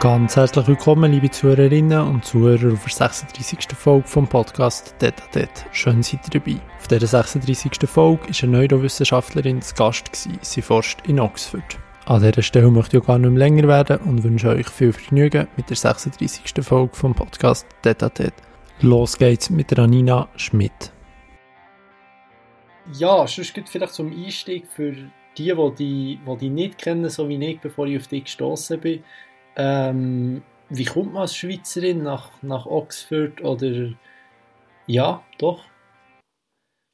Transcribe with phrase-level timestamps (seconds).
[0.00, 3.76] Ganz herzlich willkommen, liebe Zuhörerinnen und Zuhörer, auf der 36.
[3.76, 5.50] Folge vom Podcast Data Det.
[5.72, 6.58] Schön seid ihr dabei.
[6.78, 7.72] Auf dieser 36.
[7.86, 10.06] Folge war eine Neurowissenschaftlerin zu Gast.
[10.10, 10.38] Gewesen.
[10.40, 11.78] Sie forscht in Oxford.
[12.06, 14.94] An dieser Stelle möchte ich auch gar nicht mehr länger werden und wünsche euch viel
[14.94, 16.64] Vergnügen mit der 36.
[16.64, 18.32] Folge vom Podcast Data Det.
[18.80, 20.92] Los geht's mit Ranina Schmidt.
[22.94, 24.92] Ja, sonst gibt vielleicht zum Einstieg für
[25.36, 29.04] die, die die nicht kennen, so wie ich, bevor ich auf dich gestoßen bin.
[29.56, 33.92] Ähm, wie kommt man als Schweizerin nach, nach Oxford oder
[34.86, 35.64] ja, doch?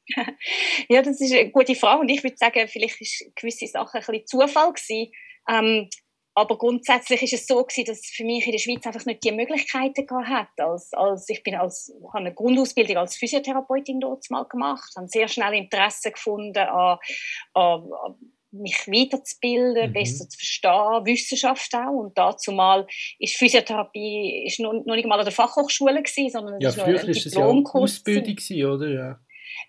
[0.88, 4.06] ja, das ist eine gute Frage und ich würde sagen, vielleicht ist gewisse Sachen ein
[4.06, 5.12] bisschen Zufall gewesen.
[5.48, 5.88] Ähm,
[6.38, 9.32] aber grundsätzlich ist es so gewesen, dass für mich in der Schweiz einfach nicht die
[9.32, 10.48] Möglichkeiten gehabt hat.
[10.58, 15.28] Als, als ich bin als, habe eine Grundausbildung als Physiotherapeutin dort mal gemacht, habe sehr
[15.28, 16.98] schnell Interesse gefunden an,
[17.54, 17.90] an
[18.60, 19.92] mich weiterzubilden, mhm.
[19.92, 21.90] besser zu verstehen, Wissenschaft auch.
[21.90, 22.86] Und dazu mal
[23.18, 26.86] ist Physiotherapie ist noch, noch nicht mal an der Fachhochschule gewesen, sondern ja, es war
[26.86, 27.74] ein Diplomkurs.
[27.74, 28.88] Ja Ausbildung gewesen, oder?
[28.88, 29.20] Ja.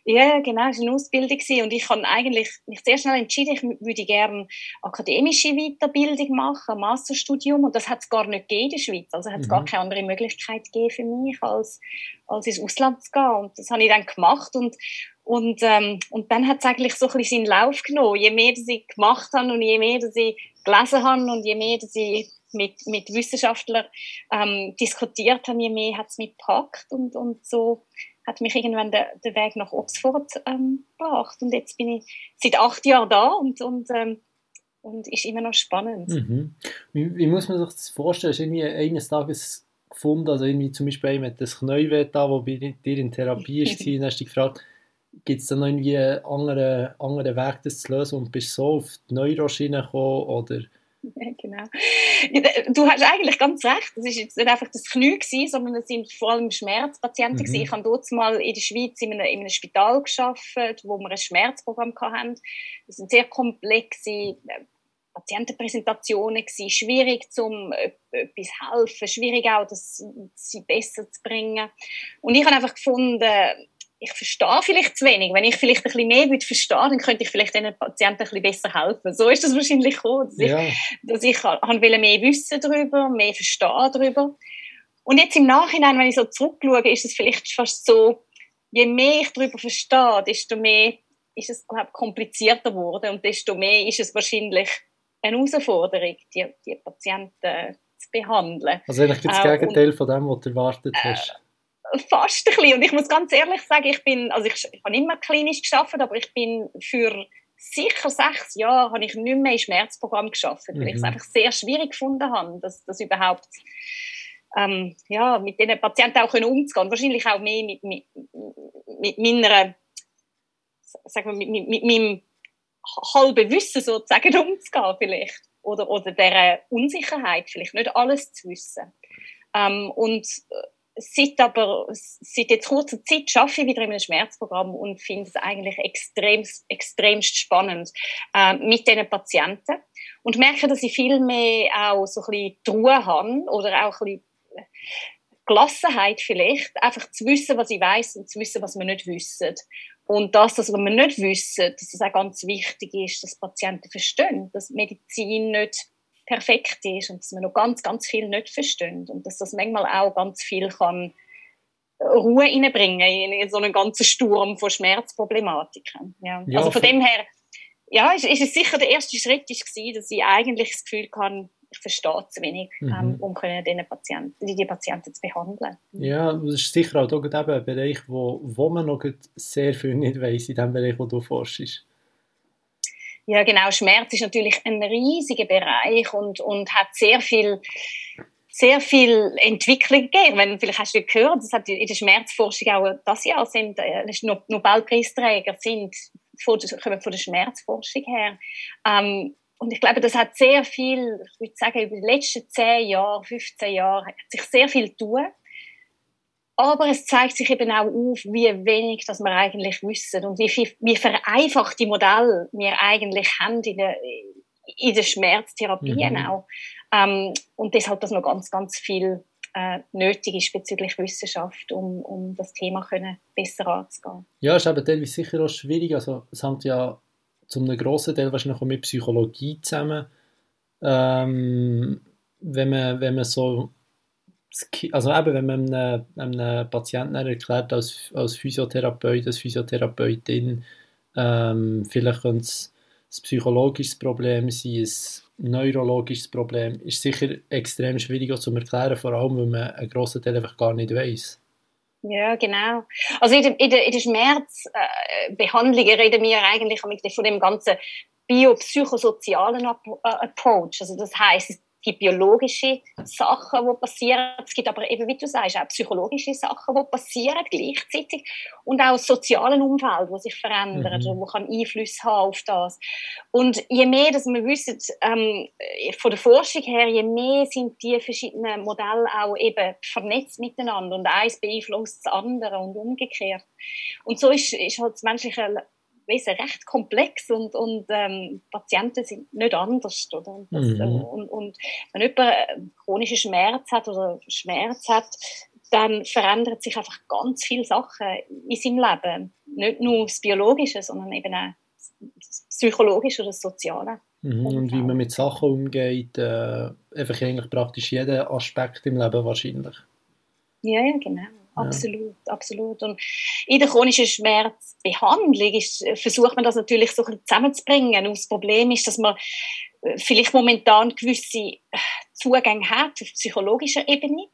[0.05, 3.63] Ja, genau, es war eine Ausbildung und ich habe eigentlich mich sehr schnell entschieden, ich
[3.63, 4.47] würde gerne
[4.81, 9.13] akademische Weiterbildung machen, ein Masterstudium und das hat es gar nicht gegeben in der Schweiz,
[9.13, 9.51] also hat es mhm.
[9.51, 11.79] gar keine andere Möglichkeit gegeben für mich, als,
[12.27, 14.75] als ins Ausland zu gehen und das habe ich dann gemacht und
[15.27, 18.15] und, ähm, und dann hat es eigentlich so ein bisschen seinen Lauf genommen.
[18.15, 21.55] Je mehr dass ich gemacht habe und je mehr dass ich gelesen habe und je
[21.55, 23.85] mehr dass ich mit, mit Wissenschaftlern
[24.31, 27.85] ähm, diskutiert habe, je mehr hat es mich gepackt und, und so
[28.27, 31.37] hat mich irgendwann der, der Weg nach Oxford ähm, gebracht.
[31.41, 34.19] Und jetzt bin ich seit acht Jahren da und, und, ähm,
[34.81, 36.09] und ist immer noch spannend.
[36.09, 36.55] Mhm.
[36.91, 38.31] Wie, wie, muss man sich das vorstellen?
[38.31, 42.41] Hast du irgendwie eines Tages gefunden, also irgendwie zum Beispiel jemand das Knäuel da, wo
[42.41, 44.61] bei dir in Therapie ist, und hast dich gefragt,
[45.23, 48.65] gibt es da noch irgendwie einen anderen, anderen Weg, das zu lösen und bist so
[48.73, 50.59] auf die Neuroschiene gekommen oder
[51.03, 51.63] genau.
[52.73, 53.93] Du hast eigentlich ganz recht.
[53.95, 57.55] Das ist jetzt nicht einfach das Knie gewesen, sondern es sind vor allem Schmerzpatienten mhm.
[57.55, 61.09] Ich habe dort mal in der Schweiz in einem, in einem Spital geschafft, wo wir
[61.09, 62.35] ein Schmerzprogramm hatten.
[62.87, 64.35] Das sind sehr komplexe äh,
[65.13, 67.73] Patientenpräsentationen gewesen, schwierig zum
[68.11, 70.03] etwas helfen, schwierig auch, das
[70.35, 71.69] sie besser zu bringen.
[72.21, 73.31] Und ich habe einfach gefunden,
[73.99, 75.33] ich verstehe vielleicht zu wenig.
[75.33, 78.29] Wenn ich vielleicht ein bisschen mehr würde verstehen, dann könnte ich vielleicht den Patienten ein
[78.29, 79.13] bisschen besser helfen.
[79.13, 80.61] So ist das wahrscheinlich gekommen, dass ja.
[80.61, 84.35] ich, dass ich mehr wissen darüber, mehr verstehen darüber.
[85.03, 88.25] Und jetzt im Nachhinein, wenn ich so zurückschaue, ist es vielleicht fast so,
[88.71, 90.93] je mehr ich darüber verstehe, desto mehr
[91.35, 94.69] ist es glaub, komplizierter geworden und desto mehr ist es wahrscheinlich
[95.21, 98.81] eine Herausforderung, die, die Patienten zu behandeln.
[98.87, 101.29] Also eigentlich das äh, Gegenteil von dem, was du erwartet hast.
[101.29, 101.46] Äh,
[102.09, 102.73] fast ein bisschen.
[102.75, 105.99] Und ich muss ganz ehrlich sagen, ich bin, also ich, ich habe immer klinisch geschafft,
[105.99, 107.25] aber ich bin für
[107.57, 110.87] sicher sechs Jahre habe ich nicht mehr im Schmerzprogramm geschafft, weil mhm.
[110.87, 111.07] ich es mhm.
[111.07, 113.47] einfach sehr schwierig gefunden habe, dass das überhaupt
[114.55, 116.89] ähm, ja, mit diesen Patienten auch können umzugehen.
[116.89, 118.05] Wahrscheinlich auch mehr mit, mit,
[118.99, 119.75] mit meiner,
[121.05, 122.21] sagen wir, mit, mit, mit meinem
[123.13, 125.41] halben Wissen sozusagen umzugehen vielleicht.
[125.61, 128.93] Oder, oder dieser Unsicherheit, vielleicht nicht alles zu wissen.
[129.53, 130.67] Ähm, und äh,
[130.97, 135.35] seit aber, seit jetzt kurzer Zeit arbeite ich wieder in einem Schmerzprogramm und finde es
[135.35, 137.91] eigentlich extrem, extremst spannend
[138.33, 139.77] äh, mit diesen Patienten
[140.23, 144.01] und merke, dass ich viel mehr auch so ein bisschen die Ruhe habe oder auch
[144.01, 144.23] ein bisschen
[145.45, 149.55] Gelassenheit vielleicht, einfach zu wissen, was ich weiß und zu wissen, was wir nicht wissen.
[150.03, 154.49] Und das, dass wir nicht wissen, dass es auch ganz wichtig ist, dass Patienten verstehen,
[154.53, 155.87] dass Medizin nicht
[156.27, 159.85] perfekt ist und dass wir noch ganz, ganz viel nicht verstehen und dass das manchmal
[159.85, 161.13] auch ganz viel kann
[161.99, 166.15] Ruhe reinbringen in so einen ganzen Sturm von Schmerzproblematiken.
[166.21, 166.43] Ja.
[166.47, 167.25] ja also von dem her,
[167.89, 171.07] ja, ist, ist es sicher der erste Schritt ist gewesen, dass ich eigentlich das Gefühl
[171.07, 172.93] kann, ich verstehe zu wenig, mhm.
[172.93, 175.77] ähm, um können Patienten, die Patienten zu behandeln.
[175.91, 179.03] Ja, das ist sicher auch eben ein Bereich, wo, wo man noch
[179.35, 181.85] sehr viel nicht weiß in dem Bereich, wo du forschst.
[183.29, 183.69] Ja, genau.
[183.71, 187.61] Schmerz ist natürlich ein riesiger Bereich und, und hat sehr viel,
[188.47, 190.37] sehr viel Entwicklung gegeben.
[190.37, 194.05] Wenn, vielleicht hast du gehört, dass hat in der Schmerzforschung auch das Jahr sind, äh,
[194.47, 195.93] Nobelpreisträger sind,
[196.41, 198.39] von, kommen von der Schmerzforschung her.
[198.85, 202.87] Ähm, und ich glaube, das hat sehr viel, ich würde sagen, über die letzten 10
[202.87, 205.27] Jahre, 15 Jahre, hat sich sehr viel tun.
[206.57, 210.49] Aber es zeigt sich eben auch auf, wie wenig dass wir eigentlich wissen und wie,
[210.49, 213.95] viel, wie vereinfachte Modelle wir eigentlich haben in der,
[214.75, 216.25] in der Schmerztherapie mhm.
[216.25, 216.47] auch.
[216.91, 219.23] Ähm, und deshalb, dass noch ganz, ganz viel
[219.53, 224.25] äh, nötig ist bezüglich Wissenschaft, um, um das Thema können besser anzugehen.
[224.39, 225.93] Ja, es ist eben teilweise sicher auch schwierig.
[225.95, 226.99] Also, es hängt ja
[227.47, 230.07] zum grossen Teil wahrscheinlich auch mit Psychologie zusammen.
[230.81, 232.01] Ähm,
[232.39, 233.71] wenn man, wenn man so,
[234.91, 240.63] also eben, wenn man einem, einem Patienten erklärt, als, als Physiotherapeut, als Physiotherapeutin,
[241.15, 242.73] ähm, vielleicht könnte es
[243.09, 244.85] ein psychologisches Problem sein,
[245.39, 250.21] ein neurologisches Problem, ist sicher extrem schwierig zu erklären, vor allem, weil man einen grossen
[250.21, 251.39] Teil einfach gar nicht weiß.
[252.03, 252.83] Ja, genau.
[253.19, 257.75] Also in der, in der, in der Schmerzbehandlung äh, reden wir eigentlich von dem ganzen
[258.27, 260.77] biopsychosozialen Approach.
[260.81, 264.33] Also das heißt, gibt biologische Sachen, die passieren.
[264.45, 268.29] Es gibt aber eben, wie du sagst, auch psychologische Sachen, die passieren gleichzeitig.
[268.65, 271.19] Und auch das soziale Umfeld, das sich verändert, mhm.
[271.19, 272.77] wo kann Einfluss haben auf das.
[273.31, 275.47] Und je mehr, dass wir wissen, ähm,
[275.97, 281.07] von der Forschung her, je mehr sind die verschiedenen Modelle auch eben vernetzt miteinander und
[281.07, 283.43] eins beeinflusst das andere und umgekehrt.
[284.03, 285.55] Und so ist, ist halt das menschliche
[286.07, 290.07] Wesen recht komplex und, und ähm, Patienten sind nicht anders.
[290.13, 290.27] Oder?
[290.27, 290.81] Und, das, mhm.
[290.81, 291.57] Äh, und, und,
[291.93, 295.07] wenn jemand chronischen Schmerz hat oder Schmerz hat,
[295.71, 298.07] dann verändert sich einfach ganz viele Sachen
[298.47, 299.33] in seinem Leben.
[299.45, 301.53] Nicht nur das Biologische, sondern eben auch
[301.99, 303.99] das Psychologische oder das Soziale.
[304.21, 304.45] Mhm.
[304.45, 309.75] Und wie man mit Sachen umgeht, äh, einfach eigentlich praktisch jeden Aspekt im Leben wahrscheinlich.
[310.61, 311.27] Ja, ja, genau.
[311.57, 312.33] Absolut, ja.
[312.33, 312.83] absolut.
[312.83, 313.01] Und
[313.45, 318.07] in der chronischen Schmerzbehandlung ist, äh, versucht man das natürlich so ein zusammenzubringen.
[318.07, 319.15] Und das Problem ist, dass man
[319.81, 321.77] äh, vielleicht momentan gewisse äh,
[322.13, 324.27] Zugänge hat auf psychologischer Ebene,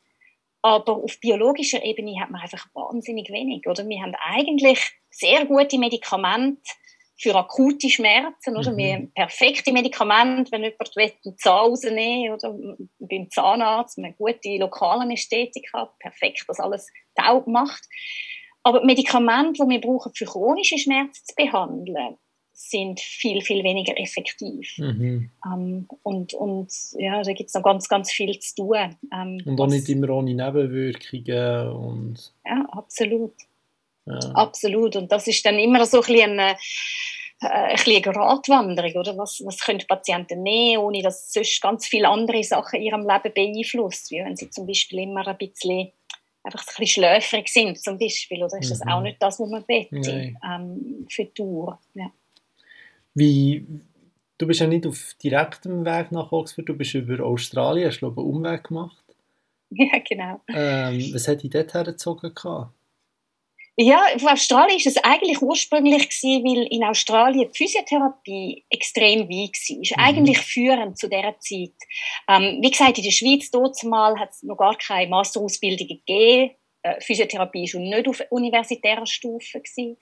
[0.61, 3.67] aber auf biologischer Ebene hat man einfach wahnsinnig wenig.
[3.67, 4.79] Oder wir haben eigentlich
[5.09, 6.61] sehr gute Medikamente
[7.23, 8.73] für akute Schmerzen, oder?
[8.73, 8.77] Mhm.
[8.77, 15.11] Wir haben perfekte Medikamente, wenn jemand einen Zahn rausnehmen oder beim Zahnarzt, eine gute lokale
[15.11, 17.87] Ästhetik hat, perfekt, das alles taub macht.
[18.63, 22.17] Aber Medikamente, die wir brauchen, für chronische Schmerzen zu behandeln,
[22.51, 24.75] sind viel, viel weniger effektiv.
[24.77, 25.31] Mhm.
[25.43, 28.95] Um, und, und ja, da gibt es noch ganz, ganz viel zu tun.
[29.11, 31.71] Um, und auch nicht immer ohne Nebenwirkungen.
[31.71, 33.33] Und ja, absolut.
[34.05, 34.19] Ja.
[34.33, 34.95] Absolut.
[34.95, 36.51] Und das ist dann immer so ein bisschen eine,
[37.41, 39.17] äh, ein bisschen eine Gratwanderung, oder?
[39.17, 43.33] Was, was können Patienten nehmen, ohne dass sonst ganz viele andere Sachen in ihrem Leben
[43.33, 45.91] beeinflusst, wie wenn sie zum Beispiel immer ein bisschen
[46.43, 49.03] einfach ein bisschen schläfrig sind, zum Beispiel, oder ist das auch mhm.
[49.03, 51.79] nicht das, was man bete ähm, für die Tour?
[51.93, 52.11] Ja.
[53.13, 53.65] Wie,
[54.37, 58.07] du bist ja nicht auf direktem Weg nach Oxford, du bist über Australien, hast du
[58.07, 58.97] einen Umweg gemacht?
[59.75, 60.39] Ja, genau.
[60.49, 62.31] Ähm, was hat dich dort hergezogen?
[63.75, 69.51] Ja, in Australien ist es eigentlich ursprünglich gewesen, weil in Australien die Physiotherapie extrem weit
[69.51, 69.81] war.
[69.81, 70.03] Ist mhm.
[70.03, 71.73] eigentlich führend zu dieser Zeit.
[72.29, 76.51] Ähm, wie gesagt, in der Schweiz dort mal hat es noch gar keine Masterausbildung gegeben.
[76.83, 79.97] Äh, Physiotherapie schon nicht auf universitärer Stufe gewesen.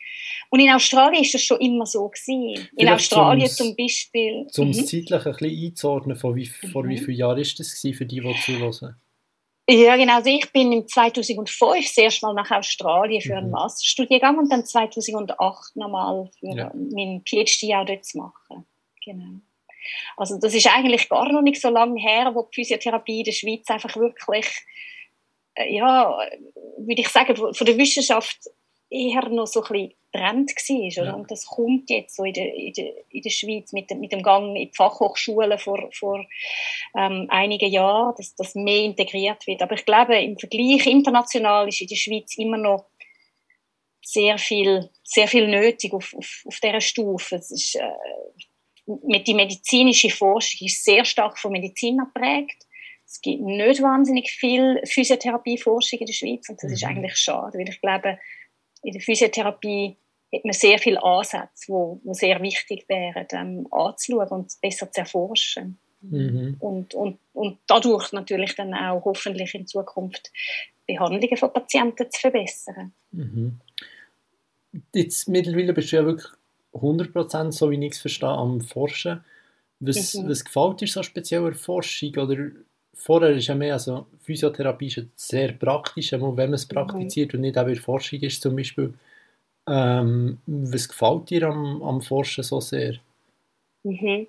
[0.50, 2.56] Und in Australien ist das schon immer so gewesen.
[2.56, 4.48] In Vielleicht Australien zum Beispiel.
[4.58, 4.86] Um es mhm.
[4.86, 7.06] zeitlich ein bisschen einzuordnen, vor wie, vor wie mhm.
[7.06, 8.96] vielen Jahren ist das gewesen, für die, die zuhören?
[9.72, 10.16] Ja, genau.
[10.16, 13.54] Also ich bin im 2005 das erste Mal nach Australien für einen mhm.
[13.54, 16.72] Masterstudiengang und dann 2008 nochmal für ja.
[16.74, 18.66] meinen PhD auch dort zu machen.
[19.06, 19.40] Genau.
[20.18, 23.32] Also das ist eigentlich gar noch nicht so lange her, wo die Physiotherapie in der
[23.32, 24.46] Schweiz einfach wirklich,
[25.56, 26.20] äh, ja,
[26.78, 28.40] würde ich sagen, von der Wissenschaft
[28.92, 31.06] eher noch so ein bisschen Trend war.
[31.06, 31.14] Ja.
[31.14, 34.12] Und das kommt jetzt so in der, in der, in der Schweiz mit dem, mit
[34.12, 36.26] dem Gang in die Fachhochschulen vor, vor
[36.98, 39.62] ähm, einigen Jahren, dass das mehr integriert wird.
[39.62, 42.88] Aber ich glaube, im Vergleich international ist in der Schweiz immer noch
[44.04, 47.36] sehr viel, sehr viel nötig auf, auf, auf dieser Stufe.
[47.36, 47.92] Es ist, äh,
[49.06, 52.66] mit die medizinische Forschung ist sehr stark von Medizin geprägt.
[53.06, 56.74] Es gibt nicht wahnsinnig viel Physiotherapieforschung in der Schweiz und das mhm.
[56.74, 58.18] ist eigentlich schade, weil ich glaube,
[58.84, 59.98] in der Physiotherapie
[60.34, 65.02] hat man sehr viele Ansätze, wo, wo sehr wichtig wären, ähm, anzuschauen und besser zu
[65.02, 65.78] erforschen.
[66.02, 66.56] Mhm.
[66.60, 70.32] Und, und, und dadurch natürlich dann auch hoffentlich in Zukunft
[70.88, 72.94] Behandlungen von Patienten zu verbessern.
[73.12, 73.60] Mhm.
[74.94, 76.32] Jetzt mittlerweile bist du ja wirklich
[76.74, 79.24] 100% so wie ich es verstehe, am Forschen.
[79.80, 80.30] Was, mhm.
[80.30, 82.16] was gefällt dir so speziell an Forschung?
[82.18, 82.52] Oder
[82.94, 86.74] vorher ist ja mehr, also Physiotherapie ist sehr praktisch, wenn man es mhm.
[86.74, 88.94] praktiziert und nicht auch in der Forschung ist zum Beispiel.
[89.68, 92.96] Ähm, was gefällt dir am, am Forschen so sehr?
[93.84, 94.28] Mhm.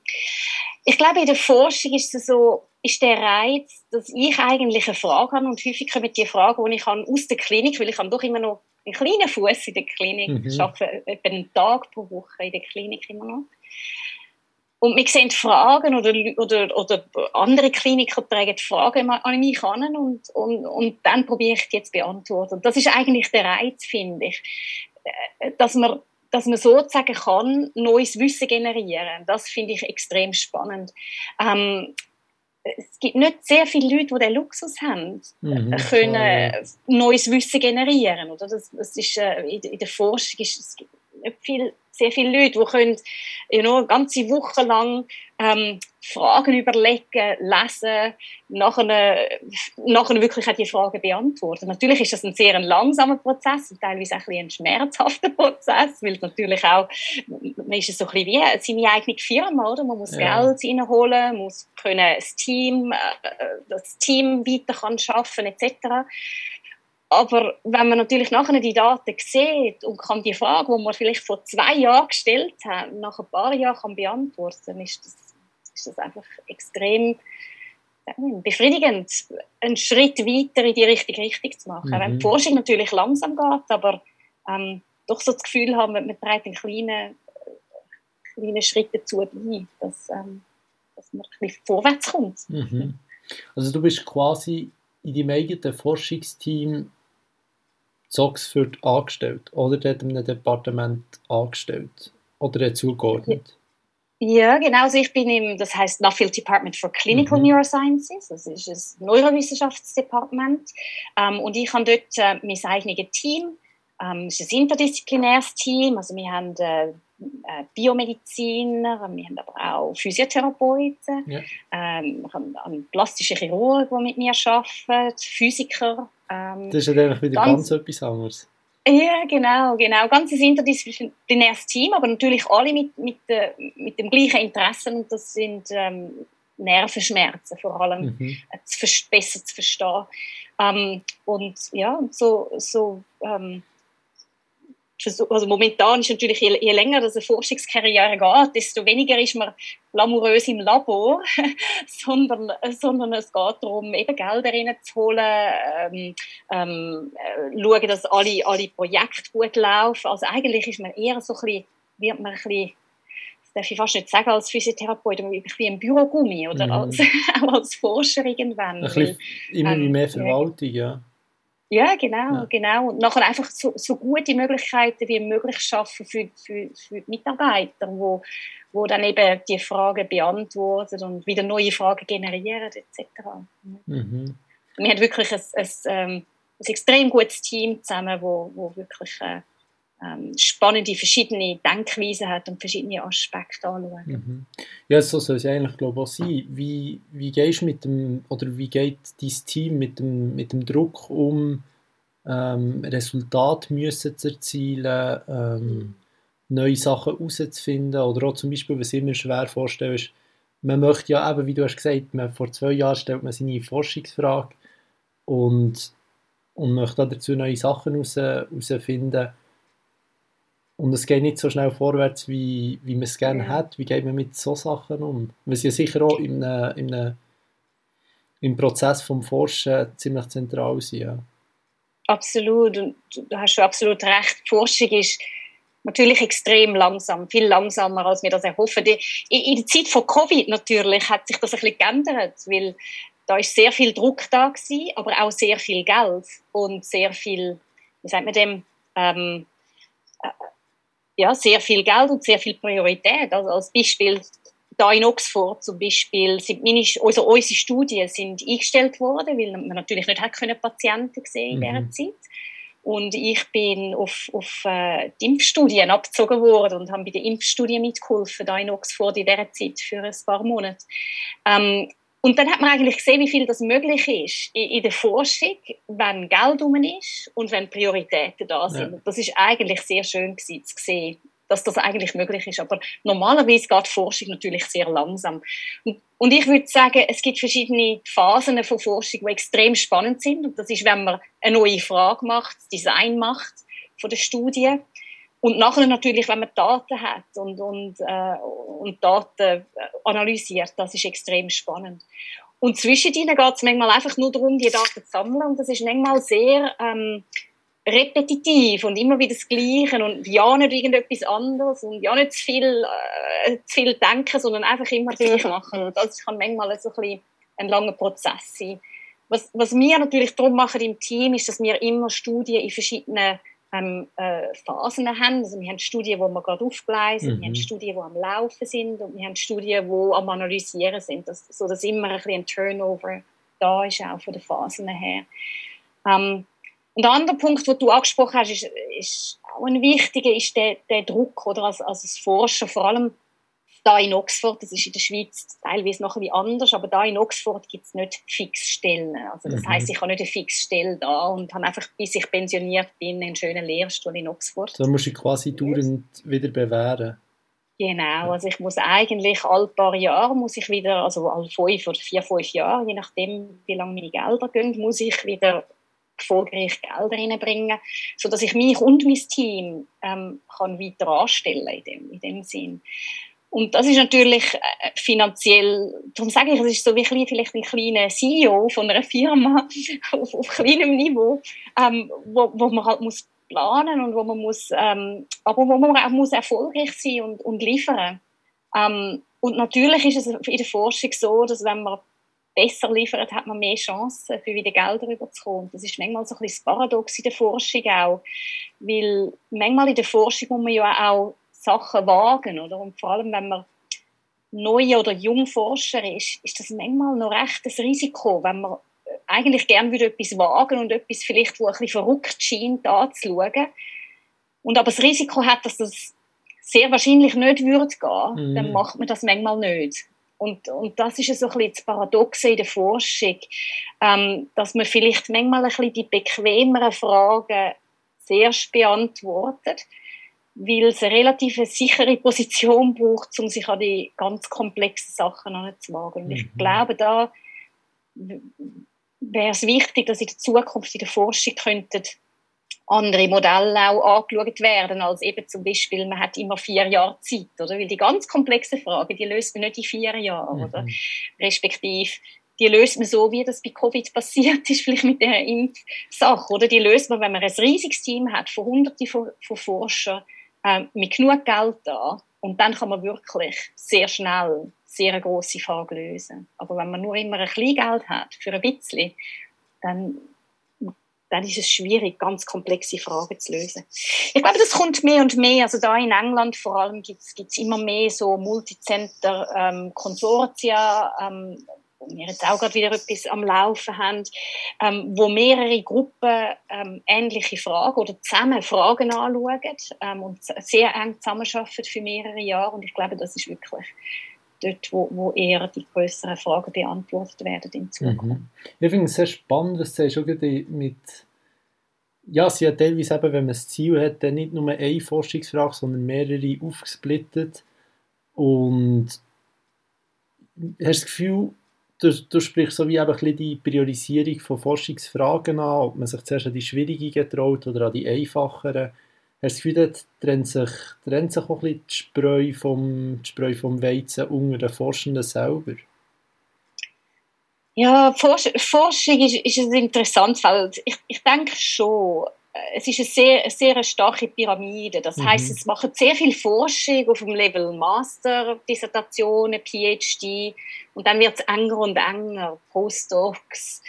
[0.84, 4.94] Ich glaube, in der Forschung ist es so, ist der Reiz, dass ich eigentlich eine
[4.94, 7.98] Frage habe und häufig kommen die Fragen, die ich habe aus der Klinik, weil ich
[7.98, 10.46] habe doch immer noch einen kleinen Fuß in der Klinik, mhm.
[10.46, 13.44] ich arbeite etwa einen Tag pro Woche in der Klinik immer noch.
[14.82, 20.28] Und wir sehen Fragen oder, oder, oder andere Kliniker tragen Fragen an mich an und,
[20.30, 22.60] und, und dann probiere ich die jetzt beantworten.
[22.62, 24.42] Das ist eigentlich der Reiz, finde ich.
[25.38, 26.00] Äh, dass man,
[26.32, 29.24] dass man sozusagen kann, neues Wissen generieren.
[29.24, 30.92] Das finde ich extrem spannend.
[31.40, 31.94] Ähm,
[32.64, 37.60] es gibt nicht sehr viele Leute, die den Luxus haben, mhm, können äh, neues Wissen
[37.60, 38.32] generieren.
[38.32, 38.48] Oder?
[38.48, 40.90] Das, das ist, äh, in, der Forschung ist es gibt
[41.22, 42.96] nicht viel sehr viele Leute, die können
[43.50, 45.04] you know, eine ganze Woche lang
[45.38, 48.14] ähm, Fragen überlegen, lesen,
[48.48, 49.28] nachher,
[49.76, 51.68] nachher wirklich auch die Fragen beantworten.
[51.68, 56.18] Natürlich ist das ein sehr langsamer Prozess und teilweise auch ein, ein schmerzhafter Prozess, weil
[56.20, 56.88] natürlich auch,
[57.26, 59.84] man ist so ein bisschen wie seine eigene Firma, oder?
[59.84, 60.42] Man muss ja.
[60.42, 62.96] Geld reinholen, muss können das Team, äh,
[63.68, 66.06] das Team weiter kann schaffen etc.
[67.12, 71.20] Aber wenn man natürlich nachher die Daten sieht und kann die Frage, die man vielleicht
[71.20, 75.14] vor zwei Jahren gestellt hat, nach ein paar Jahren kann beantworten, ist das,
[75.74, 77.18] ist das einfach extrem
[78.42, 79.10] befriedigend,
[79.60, 81.90] einen Schritt weiter in die richtige Richtung zu machen.
[81.90, 82.00] Mhm.
[82.00, 84.00] Wenn die Forschung natürlich langsam geht, aber
[84.48, 87.16] ähm, doch so das Gefühl haben, man trägt einen kleinen,
[88.32, 90.40] kleinen Schritt dazu bei, dass, ähm,
[90.96, 92.38] dass man ein bisschen vorwärts kommt.
[92.48, 92.94] Mhm.
[93.54, 94.70] Also du bist quasi
[95.02, 96.90] in deinem eigenen Forschungsteam
[98.12, 103.56] zu Oxford angestellt oder dort in einem Departement angestellt oder zugeordnet?
[104.18, 104.82] Ja, genau.
[104.82, 107.48] Also ich bin im, das heißt Nuffield Department for Clinical mhm.
[107.48, 108.28] Neurosciences.
[108.28, 110.70] Das ist ein Neurowissenschaftsdepartement.
[111.16, 113.56] Ähm, und ich habe dort äh, mein eigenes Team.
[114.00, 115.96] Ähm, es ist ein interdisziplinäres Team.
[115.96, 116.92] Also wir haben äh,
[117.44, 121.40] äh, Biomediziner, wir haben aber auch Physiotherapeuten, ja.
[121.72, 127.22] ähm, wir haben plastische Chirurgen, die mit mir arbeiten, Physiker, ähm, das ist ja eigentlich
[127.22, 128.48] wieder ganz, ganz etwas anderes.
[128.86, 130.08] Ja, genau, genau.
[130.08, 135.10] Ganz ein interdisziplinäres Team, aber natürlich alle mit, mit, äh, mit dem gleichen Interesse und
[135.12, 138.36] das sind ähm, Nervenschmerzen vor allem, mhm.
[138.50, 140.04] äh, zu, besser zu verstehen.
[140.58, 143.62] Ähm, und ja, so, so ähm,
[145.06, 149.52] also momentan ist natürlich, je, je länger das eine Forschungskarriere geht, desto weniger ist man
[149.92, 151.22] glamourös im Labor,
[151.86, 155.52] sondern, sondern es geht darum, eben Gelder reinzuholen,
[155.92, 156.14] ähm,
[156.50, 160.08] ähm, äh, schauen, dass alle, alle Projekte gut laufen.
[160.08, 161.64] Also eigentlich ist man eher so ein bisschen,
[161.98, 162.72] wird man ein bisschen
[163.54, 166.72] das darf ich fast nicht sagen als Physiotherapeut, aber ein bisschen ein Bürogummi oder mhm.
[166.72, 168.76] als, auch als Forscher irgendwann.
[168.76, 169.18] Ein bisschen,
[169.50, 171.02] immer ähm, mehr Verwaltung, ja.
[171.72, 172.46] Ja, genau, ja.
[172.50, 172.90] genau.
[172.90, 177.88] Und nachher einfach so, so gute Möglichkeiten wie möglich schaffen für, für, für die Mitarbeiter,
[177.88, 178.20] wo,
[178.72, 183.08] wo dann eben die Fragen beantworten und wieder neue Fragen generieren etc.
[183.86, 184.34] Mhm.
[184.76, 186.26] Wir haben wirklich ein, ein, ähm,
[186.60, 189.40] ein, extrem gutes Team zusammen, wo, wo wirklich äh,
[190.02, 194.02] ähm, spannende verschiedene Denkweisen hat und verschiedene Aspekte anschauen.
[194.06, 194.46] Mhm.
[194.88, 196.46] Ja, so soll es eigentlich glaube ich, sein.
[196.48, 201.08] Wie, wie gehst mit dem, oder wie geht dein Team mit dem, mit dem Druck
[201.10, 201.62] um,
[202.26, 205.94] ähm, Resultate müssen zu erzielen, ähm,
[206.48, 210.10] neue Sachen herauszufinden oder auch zum Beispiel, was ich mir schwer vorstelle, ist,
[210.62, 213.60] man möchte ja eben, wie du hast gesagt, man, vor zwei Jahren stellt man seine
[213.60, 214.54] Forschungsfrage
[215.24, 215.92] und,
[216.54, 219.32] und möchte dazu neue Sachen herausfinden
[220.82, 223.78] und es geht nicht so schnell vorwärts, wie, wie man es gerne hat.
[223.78, 225.30] Wie geht man mit so Sachen um?
[225.44, 227.14] Was ja sicher auch im, im,
[228.40, 230.90] im Prozess vom Forschen ziemlich zentral ist.
[230.90, 231.18] Ja.
[232.08, 232.76] Absolut.
[232.78, 234.42] Und du hast schon absolut recht.
[234.44, 235.22] Die Forschung ist
[235.84, 238.84] natürlich extrem langsam, viel langsamer, als wir das erhoffen.
[239.28, 242.74] In der Zeit von Covid natürlich hat sich das ein bisschen geändert, weil
[243.28, 247.60] da ist sehr viel Druck da gewesen, aber auch sehr viel Geld und sehr viel,
[248.02, 248.64] wie sagt man dem,
[248.96, 249.46] ähm,
[251.16, 253.32] ja, sehr viel Geld und sehr viel Priorität.
[253.32, 254.20] Also als Beispiel
[254.76, 259.68] da in Oxford zum Beispiel sind meine, also unsere Studien sind eingestellt worden, weil man
[259.68, 261.92] natürlich nicht hat können Patienten sehen in dieser mhm.
[261.92, 262.32] Zeit.
[262.82, 267.78] Und ich bin auf, auf äh, die Impfstudien abgezogen worden und habe bei der Impfstudie
[267.78, 270.84] mitgeholfen, da in Oxford in dieser Zeit für ein paar Monate.
[271.46, 271.88] Ähm,
[272.24, 275.56] und dann hat man eigentlich gesehen, wie viel das möglich ist in, der Forschung,
[275.88, 278.92] wenn Geld um ist und wenn Prioritäten da sind.
[278.92, 278.98] Ja.
[279.04, 282.60] Das ist eigentlich sehr schön gewesen, zu sehen, dass das eigentlich möglich ist.
[282.60, 285.42] Aber normalerweise geht Forschung natürlich sehr langsam.
[285.84, 290.46] Und, und ich würde sagen, es gibt verschiedene Phasen von Forschung, die extrem spannend sind.
[290.46, 293.54] Und das ist, wenn man eine neue Frage macht, Design macht
[294.00, 294.78] von der Studie
[295.42, 298.36] und nachher natürlich, wenn man Daten hat und, und, äh,
[298.78, 299.60] und Daten äh,
[300.04, 302.04] analysiert, das ist extrem spannend.
[302.60, 305.42] Und zwischen ihnen geht es manchmal einfach nur darum, die Daten zu sammeln.
[305.42, 307.24] Und das ist manchmal sehr ähm,
[307.84, 312.44] repetitiv und immer wieder das Gleiche und ja nicht irgendetwas anderes und ja nicht zu
[312.44, 312.84] viel,
[313.46, 315.82] äh, zu viel denken, sondern einfach immer gleich machen.
[315.82, 317.20] Und das kann manchmal so ein, bisschen
[317.56, 318.80] ein langer Prozess sein.
[319.28, 323.40] Was, was wir natürlich darum machen im Team, ist, dass wir immer Studien in verschiedenen
[323.72, 325.38] ähm, äh, Phasen haben.
[325.38, 327.40] Also wir haben Studien, die wir gerade aufgleisen, mhm.
[327.40, 327.56] wir haben mhm.
[327.56, 331.66] Studien, die am Laufen sind und wir haben Studien, die am Analysieren sind, das, so
[331.66, 333.22] dass immer ein, bisschen ein Turnover
[333.58, 335.24] da ist, auch von den Phasen her.
[336.06, 336.44] Ähm,
[336.94, 340.76] und der andere Punkt, den du angesprochen hast, ist, ist auch ein wichtiger, ist der,
[340.90, 343.14] der Druck, oder als, als Forscher, vor allem
[343.84, 347.04] da in Oxford, das ist in der Schweiz teilweise noch ein bisschen anders, aber da
[347.04, 349.16] in Oxford gibt es nicht Fixstellen.
[349.32, 349.68] Also das mhm.
[349.68, 353.36] heißt, ich habe nicht eine Fixstelle da und habe einfach, bis ich pensioniert bin, einen
[353.36, 354.72] schönen Lehrstuhl in Oxford.
[354.78, 357.16] Da musst du quasi dauernd wieder bewähren.
[357.78, 361.98] Genau, also ich muss eigentlich alle paar Jahre, muss ich wieder, also alle fünf oder
[361.98, 365.66] vier, fünf Jahre, je nachdem, wie lange meine Gelder gehen, muss ich wieder
[366.16, 367.78] erfolgreich Gelder reinbringen,
[368.16, 372.82] sodass ich mich und mein Team ähm, kann weiter anstellen in dem, in dem Sinn.
[373.52, 374.58] Und das ist natürlich äh,
[374.96, 379.68] finanziell, darum sage ich, es ist so wie vielleicht ein kleiner CEO von einer Firma
[380.12, 381.42] auf, auf kleinem Niveau,
[381.78, 385.94] ähm, wo, wo man halt muss planen und wo man muss, ähm, aber wo man
[385.98, 388.20] auch muss erfolgreich sein und, und liefern.
[388.74, 391.98] Ähm, und natürlich ist es in der Forschung so, dass wenn man
[392.54, 395.68] besser liefert, hat man mehr Chancen, für wieder Gelder rüberzukommen.
[395.74, 398.22] Das ist manchmal so ein bisschen das Paradox in der Forschung auch,
[398.80, 402.78] weil manchmal in der Forschung muss man ja auch Sachen wagen, oder?
[402.78, 403.64] Und vor allem, wenn man
[404.50, 408.76] neu oder jung Forscher ist, ist das manchmal noch recht ein Risiko, wenn man
[409.26, 413.68] eigentlich gerne würde etwas wagen und etwas vielleicht, wo ein bisschen verrückt scheint, anzuschauen.
[414.62, 416.14] Und aber das Risiko hat, dass das
[416.60, 418.54] sehr wahrscheinlich nicht würde gehen, mhm.
[418.54, 420.04] dann macht man das manchmal nicht.
[420.38, 423.38] Und, und das ist so ein bisschen das Paradoxe in der Forschung,
[424.00, 427.74] ähm, dass man vielleicht manchmal ein bisschen die bequemeren Fragen
[428.24, 429.82] zuerst beantwortet
[430.54, 436.24] weil es eine relativ sichere Position braucht, um sich an die ganz komplexen Sachen anzuwagen.
[436.24, 436.58] Und ich mhm.
[436.58, 437.32] glaube, da
[438.14, 442.02] wäre es wichtig, dass in der Zukunft in der Forschung könnten
[442.86, 447.48] andere Modelle auch angeschaut werden, als eben zum Beispiel, man hat immer vier Jahre Zeit,
[447.58, 447.78] oder?
[447.78, 450.64] Weil die ganz komplexen Fragen, die löst man nicht in vier Jahren, mhm.
[450.64, 450.86] oder?
[451.40, 452.10] Respektive,
[452.60, 456.68] die löst man so, wie das bei Covid passiert ist, vielleicht mit der Impfsache, oder?
[456.68, 460.22] Die löst man, wenn man ein riesiges Team hat, von hunderten von, von Forschern,
[460.64, 465.58] äh, mit genug Geld da und dann kann man wirklich sehr schnell sehr eine grosse
[465.58, 466.48] Frage lösen.
[466.58, 469.14] Aber wenn man nur immer ein bisschen Geld hat für ein bisschen,
[469.80, 470.18] dann,
[471.30, 473.86] dann ist es schwierig, ganz komplexe Fragen zu lösen.
[474.34, 475.64] Ich glaube, das kommt mehr und mehr.
[475.64, 481.66] Also da in England vor allem gibt es immer mehr so Multicenter-Konsortia, ähm,
[482.02, 484.22] wo wir jetzt auch gerade wieder etwas am Laufen haben,
[484.80, 489.60] ähm, wo mehrere Gruppen ähm, ähnliche Fragen oder zusammen Fragen anschauen
[490.00, 492.74] ähm, und sehr eng zusammenarbeiten für mehrere Jahre.
[492.74, 493.86] Und ich glaube, das ist wirklich
[494.62, 498.22] dort, wo, wo eher die größeren Fragen beantwortet werden in Zukunft.
[498.22, 498.48] Mhm.
[498.80, 500.96] Ich finde es sehr spannend, was du sagst, mit
[502.24, 505.74] ja, sie hat teilweise eben, wenn man das Ziel hat, dann nicht nur eine Forschungsfrage,
[505.74, 507.64] sondern mehrere aufgesplittet
[508.34, 509.08] und
[510.80, 511.50] hast das Gefühl,
[512.02, 516.22] du, du sprichst so wie eben ein die Priorisierung von Forschungsfragen an, ob man sich
[516.22, 518.90] zuerst an die schwierigen traut oder an die einfacheren.
[519.42, 520.70] Hast du das Gefühl, trennt sich,
[521.04, 525.22] trennt sich auch ein bisschen die Spreu vom, die Spreu vom Weizen unter den Forschenden
[525.22, 525.74] selber?
[527.74, 530.80] Ja, Forsch Forschung ist, ist ein interessantes Feld.
[530.84, 532.26] Ich, ich denke schon,
[532.74, 535.00] es ist eine sehr, eine sehr starke Pyramide.
[535.00, 535.28] Das mhm.
[535.28, 540.54] heißt, es macht sehr viel Forschung auf dem Level Master, Dissertationen, PhD
[540.94, 543.82] und dann wird es enger und enger, Postdocs.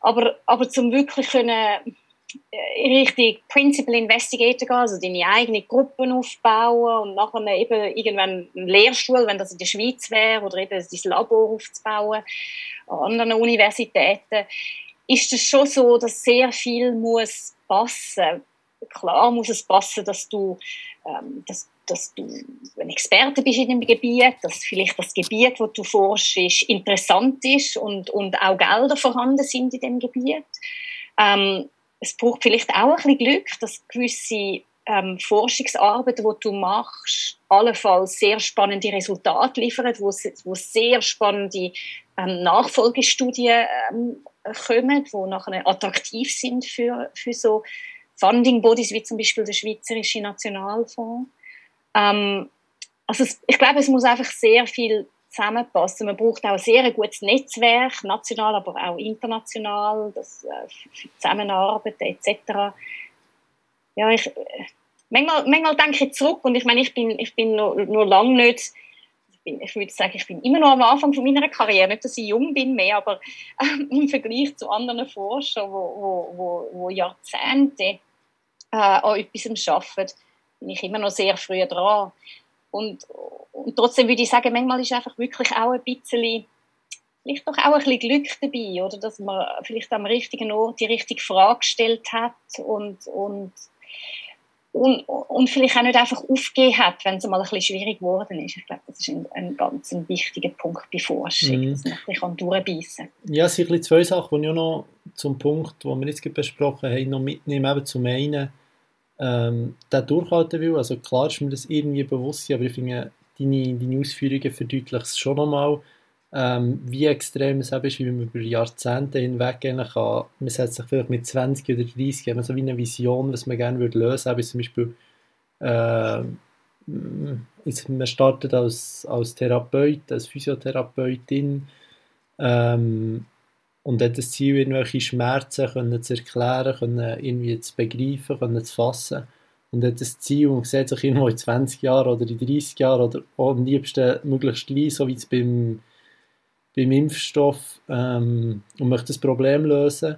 [0.00, 7.10] Aber, aber zum wirklich können äh, richtig Principal Investigator gehen, also deine eigene Gruppen aufbauen
[7.10, 11.10] und nachher eben irgendwann einen Lehrstuhl, wenn das in der Schweiz wäre, oder eben dein
[11.10, 12.22] Labor aufzubauen
[12.86, 14.46] an anderen Universitäten,
[15.06, 18.42] ist es schon so, dass sehr viel muss passen.
[18.90, 20.58] Klar muss es passen, dass du,
[21.04, 22.24] ähm, dass, dass du
[22.80, 27.76] ein Experte bist in dem Gebiet, dass vielleicht das Gebiet, wo du forschst, interessant ist
[27.76, 30.44] und, und auch Gelder vorhanden sind in dem Gebiet.
[31.18, 31.68] Ähm,
[32.00, 38.18] es braucht vielleicht auch ein bisschen Glück, dass gewisse ähm, Forschungsarbeiten, die du machst, allenfalls
[38.18, 40.10] sehr spannende Resultate liefern, wo,
[40.44, 41.72] wo sehr spannende
[42.16, 44.16] ähm, Nachfolgestudien ähm,
[44.52, 47.62] kommen, die nachher attraktiv sind für, für so
[48.16, 51.30] Funding Bodies wie zum Beispiel der Schweizerische Nationalfonds.
[51.94, 52.50] Ähm,
[53.06, 56.06] also es, ich glaube, es muss einfach sehr viel zusammenpassen.
[56.06, 61.96] Man braucht auch sehr ein gutes Netzwerk, national, aber auch international, das äh, für Zusammenarbeit
[62.00, 62.74] etc.
[63.94, 64.30] Ja, ich,
[65.10, 68.34] manchmal, manchmal denke ich zurück und ich meine, ich bin, ich bin noch, noch lange
[68.34, 68.72] nicht
[69.44, 71.88] bin, ich würde sagen, ich bin immer noch am Anfang von meiner Karriere.
[71.88, 73.20] Nicht, dass ich jung bin mehr, aber
[73.60, 77.98] ähm, im Vergleich zu anderen Forschern, wo, wo, wo Jahrzehnte
[78.72, 80.12] äh, an etwas arbeiten,
[80.60, 82.12] bin ich immer noch sehr früh dran.
[82.70, 83.06] Und,
[83.52, 86.44] und trotzdem würde ich sagen, manchmal ist einfach wirklich auch ein bisschen,
[87.22, 90.86] vielleicht doch auch ein bisschen Glück dabei, oder dass man vielleicht am richtigen Ort die
[90.86, 93.52] richtige Frage gestellt hat und, und
[94.78, 98.38] und, und vielleicht auch nicht einfach aufgegeben hat, wenn es mal ein bisschen schwierig geworden
[98.38, 98.56] ist.
[98.56, 101.70] Ich glaube, das ist ein, ein ganz ein wichtiger Punkt bei Forschung, mm.
[101.72, 101.84] dass
[102.20, 103.34] man ein durchbeissen kann.
[103.34, 106.90] Ja, es sind zwei Sachen, die ich auch noch zum Punkt, den wir jetzt besprochen
[106.90, 107.70] haben, noch mitnehmen.
[107.70, 108.50] Eben zum einen,
[109.18, 110.76] ähm, der durchhalten will.
[110.76, 115.18] Also klar ist mir das irgendwie bewusst, aber ich finde, deine, deine Ausführungen verdeutlichen es
[115.18, 115.80] schon nochmal
[116.32, 120.24] ähm, wie extrem es ist, wie man über Jahrzehnte hinweg gehen kann.
[120.40, 123.56] Man setzt sich vielleicht mit 20 oder 30 Jahren so wie eine Vision, was man
[123.56, 124.42] gerne würde lösen würde.
[124.42, 124.94] Zum Beispiel,
[125.60, 126.22] äh,
[126.86, 131.66] man startet als, als Therapeut, als Physiotherapeutin
[132.38, 133.26] ähm,
[133.82, 138.74] und hat das Ziel, irgendwelche Schmerzen können zu erklären, können irgendwie zu begreifen, können zu
[138.74, 139.24] fassen.
[139.70, 143.02] Und hat das Ziel und sieht sich irgendwo in 20 Jahren oder in 30 Jahren
[143.02, 145.80] oder am liebsten möglichst klein, so wie es beim
[146.78, 150.16] beim Impfstoff ähm, und möchte das Problem lösen.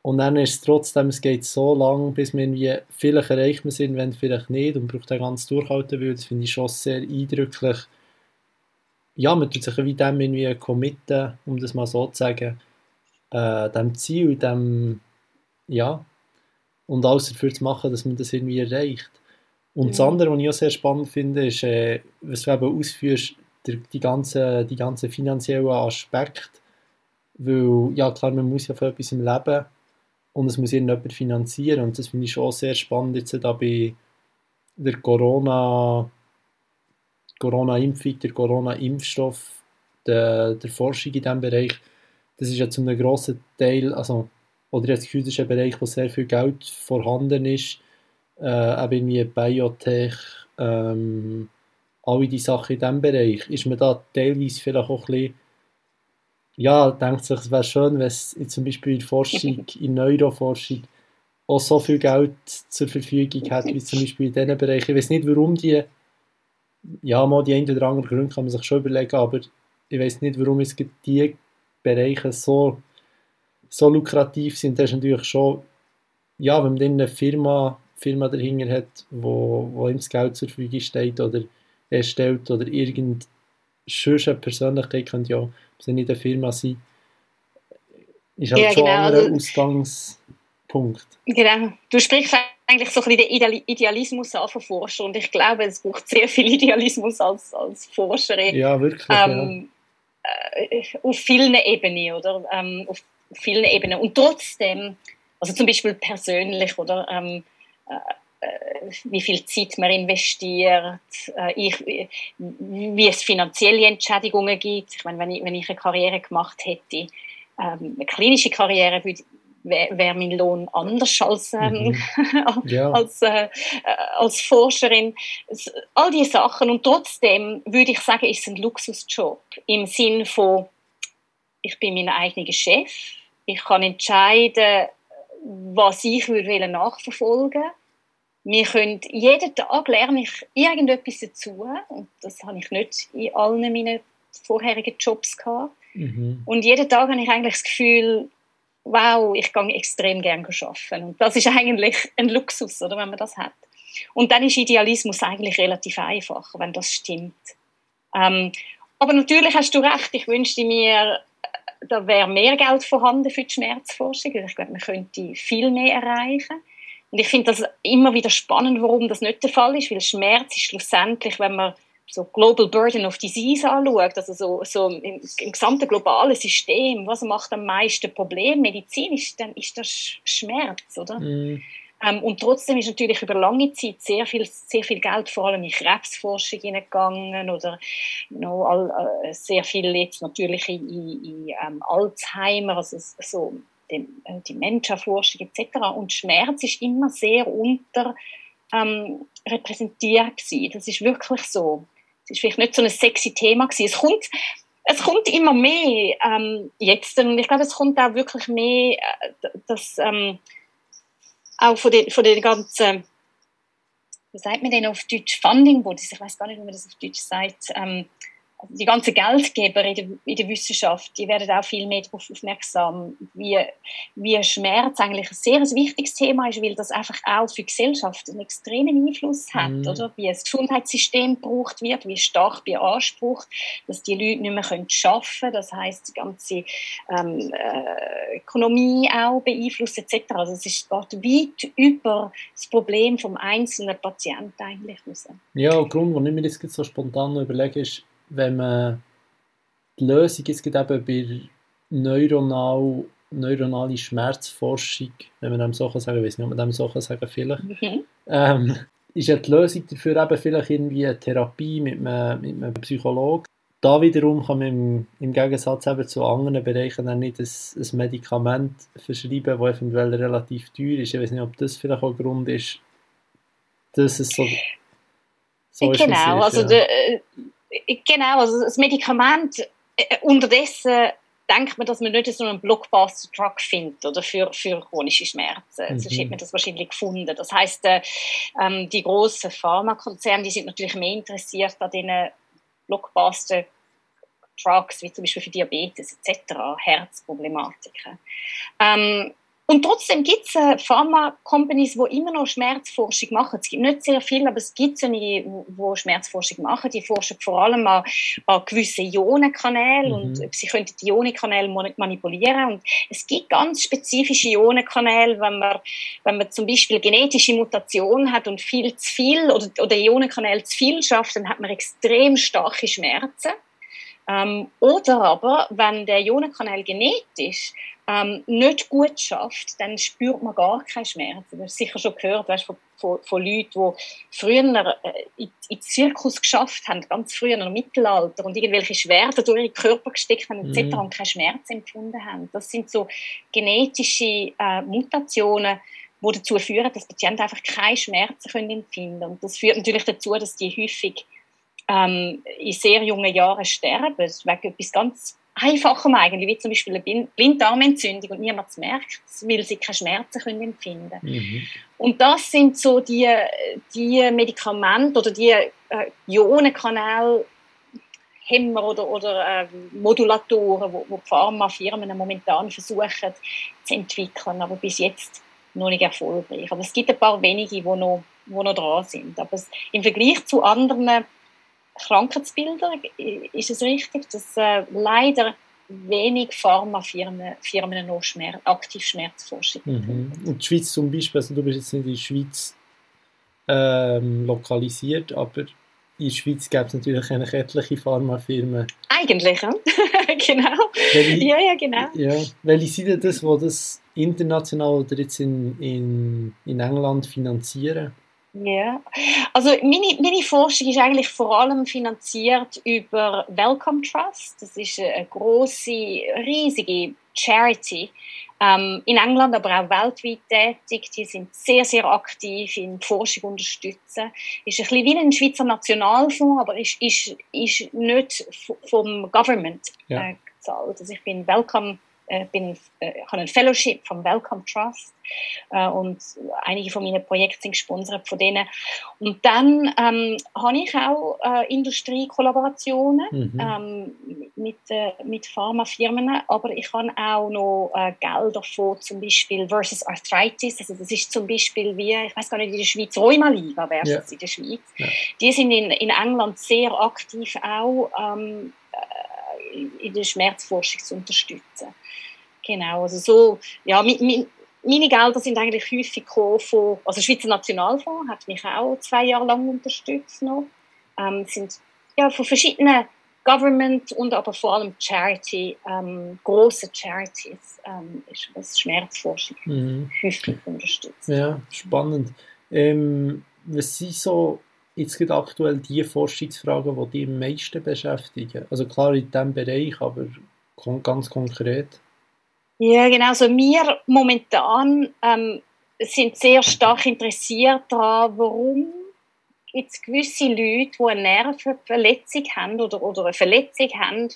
[0.00, 3.96] Und dann ist es trotzdem, es geht so lang, bis wir irgendwie, vielleicht erreicht sind,
[3.96, 6.14] wenn vielleicht nicht und braucht dann ganz durchhalten will.
[6.14, 7.78] Das finde ich schon sehr eindrücklich.
[9.16, 12.60] Ja, man tut sich wie dem irgendwie committen, um das mal so zu sagen,
[13.30, 15.00] äh, dem Ziel, dem,
[15.68, 16.04] ja,
[16.86, 19.10] und alles dafür zu machen, dass man das irgendwie erreicht.
[19.74, 19.90] Und mhm.
[19.90, 23.76] das andere, was ich auch sehr spannend finde, ist, äh, was du eben ausführst, der,
[23.92, 26.50] die ganzen die ganze finanziellen Aspekt,
[27.38, 29.64] weil, ja klar, man muss ja für etwas im Leben
[30.32, 31.84] und es muss irgendjemand finanzieren.
[31.84, 33.94] Und das finde ich schon sehr spannend jetzt da bei
[34.76, 36.10] der Corona
[37.38, 39.62] Corona-Impfung, der Corona-Impfstoff,
[40.06, 41.72] der, der Forschung in diesem Bereich,
[42.38, 44.28] das ist ja zu einem grossen Teil, also,
[44.70, 47.78] oder jetzt das ist ein Bereich, wo sehr viel Geld vorhanden ist,
[48.40, 50.14] äh, eben wie Biotech,
[50.58, 51.48] ähm,
[52.06, 55.34] alle die Sachen in diesem Bereich, ist man da teilweise vielleicht auch ein bisschen,
[56.56, 60.82] ja, denkt sich, es wäre schön, wenn es zum Beispiel in Forschung, in Neuroforschung
[61.46, 64.90] auch so viel Geld zur Verfügung hat, wie zum Beispiel in diesen Bereichen.
[64.90, 65.82] Ich weiß nicht, warum die,
[67.02, 69.40] ja, mal die einen oder anderen Gründe kann man sich schon überlegen, aber
[69.88, 71.36] ich weiß nicht, warum es die
[71.82, 72.80] Bereiche so,
[73.68, 74.78] so lukrativ sind.
[74.78, 75.62] Das ist natürlich schon,
[76.38, 80.48] ja, wenn man dann eine Firma, Firma dahinter hat, wo, wo ihm das Geld zur
[80.48, 81.42] Verfügung steht oder
[81.94, 83.20] erstellt oder irgendeine
[84.40, 85.48] Persönlichkeit könnte ja
[85.86, 86.80] nicht eine Firma sein,
[88.36, 88.96] ist halt ja, schon genau.
[88.96, 91.06] ein also, Ausgangspunkt.
[91.26, 91.72] Genau.
[91.90, 92.34] Du sprichst
[92.66, 96.28] eigentlich so ein bisschen den Idealismus an von Forscher und ich glaube, es braucht sehr
[96.28, 98.56] viel Idealismus als, als Forscherin.
[98.56, 99.06] Ja, wirklich.
[99.10, 99.68] Ähm,
[100.24, 100.62] ja.
[100.70, 102.44] Äh, auf vielen Ebenen, oder?
[102.50, 103.02] Ähm, auf
[103.32, 104.00] vielen Ebenen.
[104.00, 104.96] Und trotzdem,
[105.38, 107.06] also zum Beispiel persönlich, oder?
[107.10, 107.44] Ähm,
[107.88, 107.98] äh, äh,
[109.04, 111.00] wie viel Zeit man investiert,
[111.36, 111.78] äh, ich,
[112.38, 114.94] wie es finanzielle Entschädigungen gibt.
[114.96, 117.06] Ich meine, wenn ich, wenn ich eine Karriere gemacht hätte,
[117.60, 119.02] ähm, eine klinische Karriere,
[119.64, 122.62] wäre wär mein Lohn anders als, ähm, mhm.
[122.66, 122.90] ja.
[122.90, 123.48] als, äh,
[124.18, 125.14] als Forscherin.
[125.94, 126.70] All diese Sachen.
[126.70, 130.66] Und trotzdem würde ich sagen, ist es ein Luxusjob im Sinn von,
[131.62, 132.90] ich bin mein eigener Chef,
[133.46, 134.88] ich kann entscheiden,
[135.44, 137.70] was ich würde nachverfolgen will
[138.44, 143.72] wir können, jeden Tag lerne ich irgendetwas dazu und das habe ich nicht in allen
[143.72, 144.00] meinen
[144.42, 145.74] vorherigen Jobs gehabt.
[145.94, 146.42] Mhm.
[146.44, 148.28] Und jeden Tag habe ich eigentlich das Gefühl,
[148.84, 151.04] wow, ich gehe extrem gerne arbeiten.
[151.04, 153.52] Und das ist eigentlich ein Luxus, oder, wenn man das hat.
[154.12, 157.34] Und dann ist Idealismus eigentlich relativ einfach, wenn das stimmt.
[158.14, 158.52] Ähm,
[158.98, 161.20] aber natürlich hast du recht, ich wünschte mir,
[161.88, 164.34] da wäre mehr Geld vorhanden für die Schmerzforschung.
[164.34, 166.60] Ich glaube, man könnte viel mehr erreichen.
[167.14, 170.56] Und ich finde das immer wieder spannend, warum das nicht der Fall ist, weil Schmerz
[170.56, 171.72] ist schlussendlich, wenn man
[172.08, 177.22] so Global Burden of Disease anschaut, also so, so im, im gesamten globalen System, was
[177.22, 181.20] macht am meisten Problem medizinisch, dann ist das Schmerz, oder?
[181.20, 181.62] Mm.
[182.04, 185.62] Ähm, und trotzdem ist natürlich über lange Zeit sehr viel, sehr viel Geld vor allem
[185.62, 187.78] in Krebsforschung hineingegangen oder
[188.42, 193.52] all, äh, sehr viel jetzt natürlich in, in, in ähm, Alzheimer, also so
[193.98, 195.76] dem, äh, Dementia-Forschung etc.
[195.94, 198.14] Und Schmerz ist immer sehr unter
[198.72, 200.70] ähm, repräsentiert gewesen.
[200.72, 201.86] Das ist wirklich so.
[202.24, 203.86] Es ist vielleicht nicht so ein sexy Thema gewesen.
[203.86, 204.24] Es kommt,
[204.84, 207.18] es kommt immer mehr ähm, jetzt.
[207.18, 208.96] Und ich glaube, es kommt auch wirklich mehr,
[209.42, 210.38] äh, das ähm,
[211.58, 213.04] auch von den, von den ganzen
[214.34, 216.86] wie sagt man denn auf Deutsch, Funding Bodies, ich weiß gar nicht, wie man das
[216.86, 218.06] auf Deutsch sagt, ähm,
[218.68, 223.16] die ganzen Geldgeber in der, in der, Wissenschaft, die werden auch viel mehr darauf aufmerksam,
[223.34, 223.58] wie,
[224.14, 228.28] wie Schmerz eigentlich ein sehr wichtiges Thema ist, weil das einfach auch für die Gesellschaft
[228.30, 229.88] einen extremen Einfluss hat, mm.
[229.88, 230.12] oder?
[230.16, 233.48] Wie das Gesundheitssystem gebraucht wird, wie stark beansprucht,
[233.86, 236.64] dass die Leute nicht mehr können arbeiten können, das heißt die ganze
[237.16, 240.24] ähm, äh, Ökonomie auch beeinflusst etc.
[240.30, 245.28] Also es ist geht weit über das Problem vom einzelnen Patienten eigentlich raus.
[245.54, 248.02] Ja, der Grund, warum ich mir das so spontan überlege, ist,
[248.36, 249.02] wenn man
[249.98, 251.40] die Lösung es gibt eben bei
[251.90, 256.72] neuronal, neuronale Schmerzforschung, wenn man dem so kann sagen, ich weiß nicht, ob man dem
[256.72, 258.04] so kann sagen vielleicht, mhm.
[258.26, 258.76] ähm,
[259.14, 263.44] ist ja die Lösung dafür eben vielleicht irgendwie eine Therapie mit einem, mit einem Psychologen.
[263.80, 267.96] Da wiederum kann man im, im Gegensatz eben zu anderen Bereichen dann nicht ein, ein
[267.96, 271.14] Medikament verschreiben, das eventuell relativ teuer ist.
[271.14, 272.80] Ich weiß nicht, ob das vielleicht auch Grund ist,
[273.92, 274.44] dass es so,
[275.70, 276.66] so genau, ist, also ja.
[276.66, 277.20] der, äh,
[278.06, 279.58] Genau, also das Medikament,
[279.96, 281.10] äh, unterdessen
[281.48, 285.84] denkt man, dass man nicht so einen Blockbuster-Drug findet oder für, für chronische Schmerzen.
[285.88, 286.00] Mhm.
[286.00, 287.26] Sonst hätte man das wahrscheinlich gefunden.
[287.26, 288.00] Das heißt, äh,
[288.60, 292.30] ähm, die großen Pharmakonzerne, die sind natürlich mehr interessiert an diesen
[292.86, 293.64] Blockbuster
[294.62, 298.18] Drugs, wie zum Beispiel für Diabetes etc., Herzproblematiken.
[298.78, 299.34] Ähm,
[299.66, 303.60] und trotzdem gibt es äh, Pharma-Companies, die immer noch Schmerzforschung machen.
[303.62, 306.90] Es gibt nicht sehr viele, aber es gibt einige, die Schmerzforschung machen.
[306.90, 308.04] Die forschen vor allem an,
[308.44, 310.42] an gewissen Ionenkanälen mhm.
[310.42, 312.72] und sie können die Ionenkanäle manipulieren.
[312.72, 315.80] Und es gibt ganz spezifische Ionenkanäle, wenn man,
[316.24, 320.76] wenn man zum Beispiel genetische Mutationen hat und viel zu viel oder, oder Ionenkanäle zu
[320.76, 323.52] viel schafft, dann hat man extrem starke Schmerzen.
[324.28, 327.74] Ähm, oder aber, wenn der Ionenkanal genäht ist,
[328.06, 331.44] ähm, nicht gut schafft, dann spürt man gar keinen Schmerz.
[331.50, 335.80] Du hast sicher schon gehört weißt, von, von, von Leuten, die früher äh, in, in
[335.80, 340.68] Zirkus geschafft haben, ganz früher im Mittelalter und irgendwelche Schwerter durch ihren Körper gesteckt haben
[340.68, 340.92] etc.
[340.92, 340.98] Mhm.
[340.98, 342.50] und keinen Schmerz empfunden haben.
[342.52, 343.08] Das sind so
[343.52, 345.80] genetische äh, Mutationen,
[346.20, 349.32] die dazu führen, dass Patienten einfach keine Schmerzen können empfinden können.
[349.32, 351.24] Und das führt natürlich dazu, dass die häufig
[351.88, 357.28] ähm, in sehr jungen Jahren sterben, wegen etwas ganz Einfachem eigentlich, wie zum Beispiel eine
[357.36, 361.62] Blinddarmentzündung und niemand merkt weil sie keine Schmerzen können empfinden mhm.
[361.98, 363.28] Und das sind so die,
[363.94, 365.70] die Medikamente oder die äh,
[366.26, 367.44] Ionenkanäle,
[368.46, 373.32] Hämmer oder, oder äh, Modulatoren, wo, wo Pharmafirmen momentan versuchen
[373.84, 376.70] zu entwickeln, aber bis jetzt noch nicht erfolgreich.
[376.70, 379.38] Aber es gibt ein paar wenige, die noch, wo noch dran sind.
[379.38, 381.24] Aber es, im Vergleich zu anderen
[381.94, 382.92] Krankheitsbilder
[383.52, 385.54] ist es richtig, dass äh, leider
[385.88, 390.32] wenig Pharmafirmen Firmen noch Schmerz, aktiv Schmerzforschung mhm.
[390.44, 392.76] Und die Schweiz zum Beispiel, also du bist jetzt nicht in der Schweiz
[393.68, 395.62] ähm, lokalisiert, aber
[396.18, 398.86] in der Schweiz gibt es natürlich eine etliche Pharmafirmen.
[399.08, 399.70] Eigentlich, ja.
[400.46, 400.90] genau.
[401.12, 402.08] Welche, ja, ja, genau.
[402.14, 402.42] Ja.
[402.62, 408.12] Welche sind das, die das international oder jetzt in, in, in England finanzieren?
[408.54, 409.02] Ja,
[409.52, 414.62] also meine, meine Forschung ist eigentlich vor allem finanziert über Welcome Trust.
[414.62, 418.10] Das ist eine große, riesige Charity
[418.60, 421.10] ähm, in England, aber auch weltweit tätig.
[421.10, 424.30] Die sind sehr, sehr aktiv in Forschung unterstützen.
[424.64, 428.46] Ist ein bisschen wie ein Schweizer Nationalfonds, aber ist, ist, ist nicht
[428.88, 430.30] vom Government ja.
[430.30, 431.00] äh, gezahlt.
[431.00, 435.14] Also ich bin Welcome äh, bin, äh, habe ein Fellowship vom Welcome Trust
[435.70, 436.18] äh, und
[436.62, 438.66] einige von meinen Projekten sind gesponsert von denen.
[439.18, 443.60] Und dann ähm, habe ich auch äh, Industriekollaborationen mhm.
[443.60, 449.68] ähm, mit, äh, mit Pharmafirmen, aber ich habe auch noch äh, Gelder von zum Beispiel
[449.68, 453.16] Versus Arthritis, also das ist zum Beispiel wie, ich weiß gar nicht, in der Schweiz,
[453.16, 454.22] Rheumaliga wäre es ja.
[454.30, 454.80] in der Schweiz.
[454.96, 455.06] Ja.
[455.40, 458.72] Die sind in, in England sehr aktiv auch ähm,
[459.74, 461.94] in der Schmerzforschung zu unterstützen.
[462.66, 468.46] Genau, also so, ja, meine Gelder sind eigentlich häufig von, also der Schweizer Nationalfonds hat
[468.48, 470.64] mich auch zwei Jahre lang unterstützt noch,
[471.18, 471.78] ähm, sind
[472.16, 473.06] ja von verschiedenen
[473.44, 480.10] Government und aber vor allem Charity, ähm, große Charities, ähm, ist was Schmerzforschung mhm.
[480.22, 481.28] häufig unterstützt.
[481.28, 482.32] Ja, spannend.
[482.70, 484.60] Ähm, was sind so
[484.96, 488.66] jetzt gerade aktuell die Forschungsfragen, die dich am meisten beschäftigen?
[488.70, 490.26] Also klar in diesem Bereich, aber
[491.02, 491.88] ganz konkret.
[492.78, 493.28] Ja, genau.
[493.28, 495.62] Also wir momentan ähm,
[496.00, 498.92] sind sehr stark interessiert daran, warum
[499.74, 504.28] jetzt gewisse Leute, die eine Nervenverletzung haben oder, oder eine Verletzung haben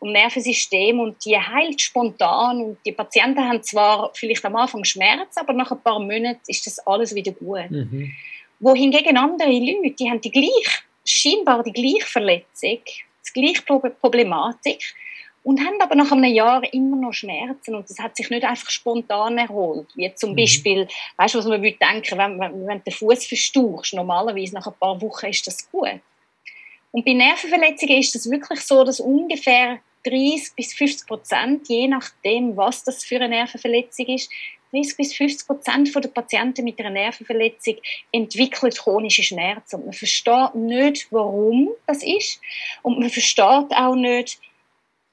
[0.00, 5.36] im Nervensystem und die heilt spontan und die Patienten haben zwar vielleicht am Anfang Schmerz,
[5.36, 7.70] aber nach ein paar Monaten ist das alles wieder gut.
[7.70, 8.12] Mhm.
[8.62, 12.78] Wohingegen andere Leute, die haben die gleiche, scheinbar die gleiche Verletzung,
[13.26, 13.62] die gleiche
[14.00, 14.94] Problematik
[15.42, 18.70] und haben aber nach einem Jahr immer noch Schmerzen und das hat sich nicht einfach
[18.70, 19.88] spontan erholt.
[19.96, 20.36] Wie zum mhm.
[20.36, 24.54] Beispiel, weißt du, was man würde denken, wenn, wenn, wenn du den Fuß verstauchst, normalerweise
[24.54, 26.00] nach ein paar Wochen ist das gut.
[26.92, 32.56] Und bei Nervenverletzungen ist es wirklich so, dass ungefähr 30 bis 50 Prozent, je nachdem,
[32.56, 34.30] was das für eine Nervenverletzung ist,
[34.72, 37.76] 30 bis 50 Prozent der Patienten mit einer Nervenverletzung
[38.10, 39.76] entwickeln chronische Schmerzen.
[39.76, 42.40] Und man versteht nicht, warum das ist.
[42.82, 44.40] Und man versteht auch nicht,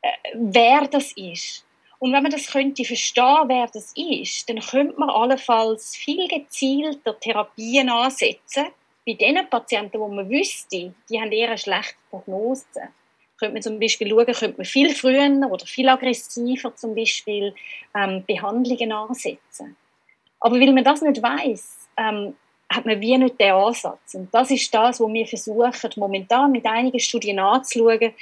[0.01, 1.65] äh, wer das ist.
[1.99, 7.19] Und wenn man das könnte verstehen, wer das ist, dann könnte man allenfalls viel gezielter
[7.19, 8.67] Therapien ansetzen
[9.05, 12.65] bei den Patienten, wo man wüsste, die haben eher eine schlechte Prognose.
[13.39, 17.53] Könnte man zum Beispiel schauen, könnte man viel früher oder viel aggressiver zum Beispiel
[17.95, 19.77] ähm, Behandlungen ansetzen.
[20.39, 22.35] Aber weil man das nicht weiß, ähm,
[22.71, 24.13] hat man wie nicht den Ansatz.
[24.13, 28.13] Und das ist das, was wir versuchen, momentan mit einigen Studien anzuschauen,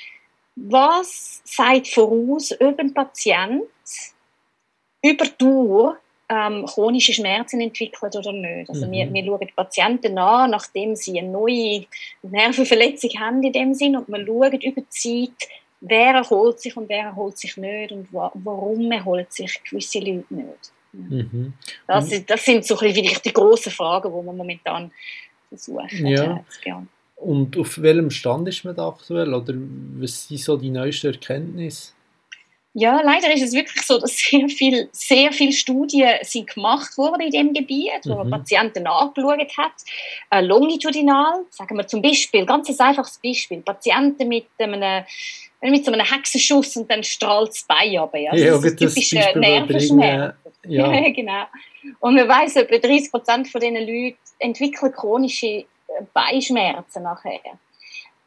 [0.56, 3.63] was sagt voraus, ob ein Patient
[5.03, 5.97] über Dauer
[6.30, 8.70] ähm, chronische Schmerzen entwickelt oder nicht.
[8.70, 8.92] Also mhm.
[8.92, 11.86] wir, wir schauen die Patienten an, nachdem sie eine neue
[12.22, 16.90] Nervenverletzung haben in dem Sinn und wir schauen über die Zeit, wer erholt sich und
[16.90, 20.72] wer erholt sich nicht und wa warum erholt sich gewisse Leute nicht.
[20.94, 21.54] Mhm.
[21.86, 24.92] Das, das, sind so bisschen die grossen Fragen, die wir momentan
[25.50, 26.44] versuchen ja.
[26.50, 26.88] zu.
[27.18, 29.34] Und auf welchem Stand ist man da aktuell?
[29.34, 29.54] Oder
[29.98, 31.94] was sind so die neuesten Erkenntnisse?
[32.80, 37.22] Ja, leider ist es wirklich so, dass sehr viele sehr viel Studien sind gemacht worden
[37.22, 38.32] in dem Gebiet, wo man mhm.
[38.32, 39.72] Patienten angeschaut hat.
[40.30, 45.04] Äh, longitudinal, sagen wir zum Beispiel, ganz ein einfaches Beispiel, Patienten mit einem
[45.60, 48.13] mit so einem Hexenschuss und dann strahlt das Bein ab.
[48.13, 50.36] Also ja, das ist typische Nervenschmerz.
[50.68, 50.94] Ja.
[50.94, 51.10] ja.
[51.10, 51.46] genau.
[52.00, 55.66] Und man weiß, etwa 30 Prozent von diesen Leuten entwickeln chronische
[56.13, 57.40] Beinschmerzen nachher.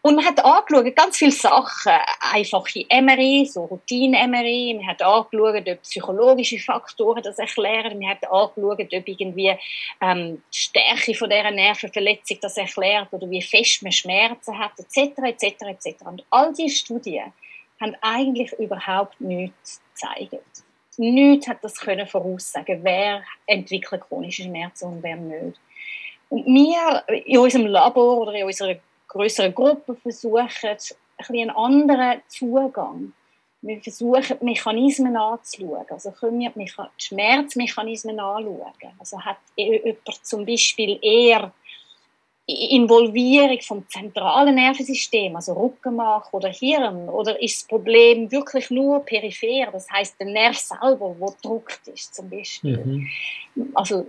[0.03, 5.83] Und man hat angeschaut, ganz viele Sachen, einfache MRI, so Routine-MRI, man hat angeschaut, ob
[5.83, 9.55] psychologische Faktoren das erklären, man hat angeschaut, ob irgendwie
[10.01, 15.19] ähm, die Stärke von dieser Nervenverletzung das erklärt oder wie fest man Schmerzen hat, etc.,
[15.19, 16.03] etc., etc.
[16.07, 17.35] Und all diese Studien
[17.79, 20.65] haben eigentlich überhaupt nichts gezeigt.
[20.97, 25.59] Nichts hat das können voraussagen, wer entwickelt chronische Schmerzen und wer nicht.
[26.31, 28.77] Und wir in unserem Labor oder in unserer
[29.11, 30.79] größeren Gruppe versuchen, ein
[31.29, 33.13] einen anderen Zugang.
[33.63, 35.85] Wir versuchen, die Mechanismen anzuschauen.
[35.91, 38.73] Also können wir die Schmerzmechanismen anschauen.
[38.99, 41.53] Also hat jemand zum Beispiel eher
[42.47, 49.71] Involvierung vom zentralen Nervensystem, also Rückenmark oder Hirn, oder ist das Problem wirklich nur peripher,
[49.71, 53.09] das heißt der Nerv selber, wo gedruckt ist zum Beispiel.
[53.55, 53.71] Mhm.
[53.75, 54.07] Also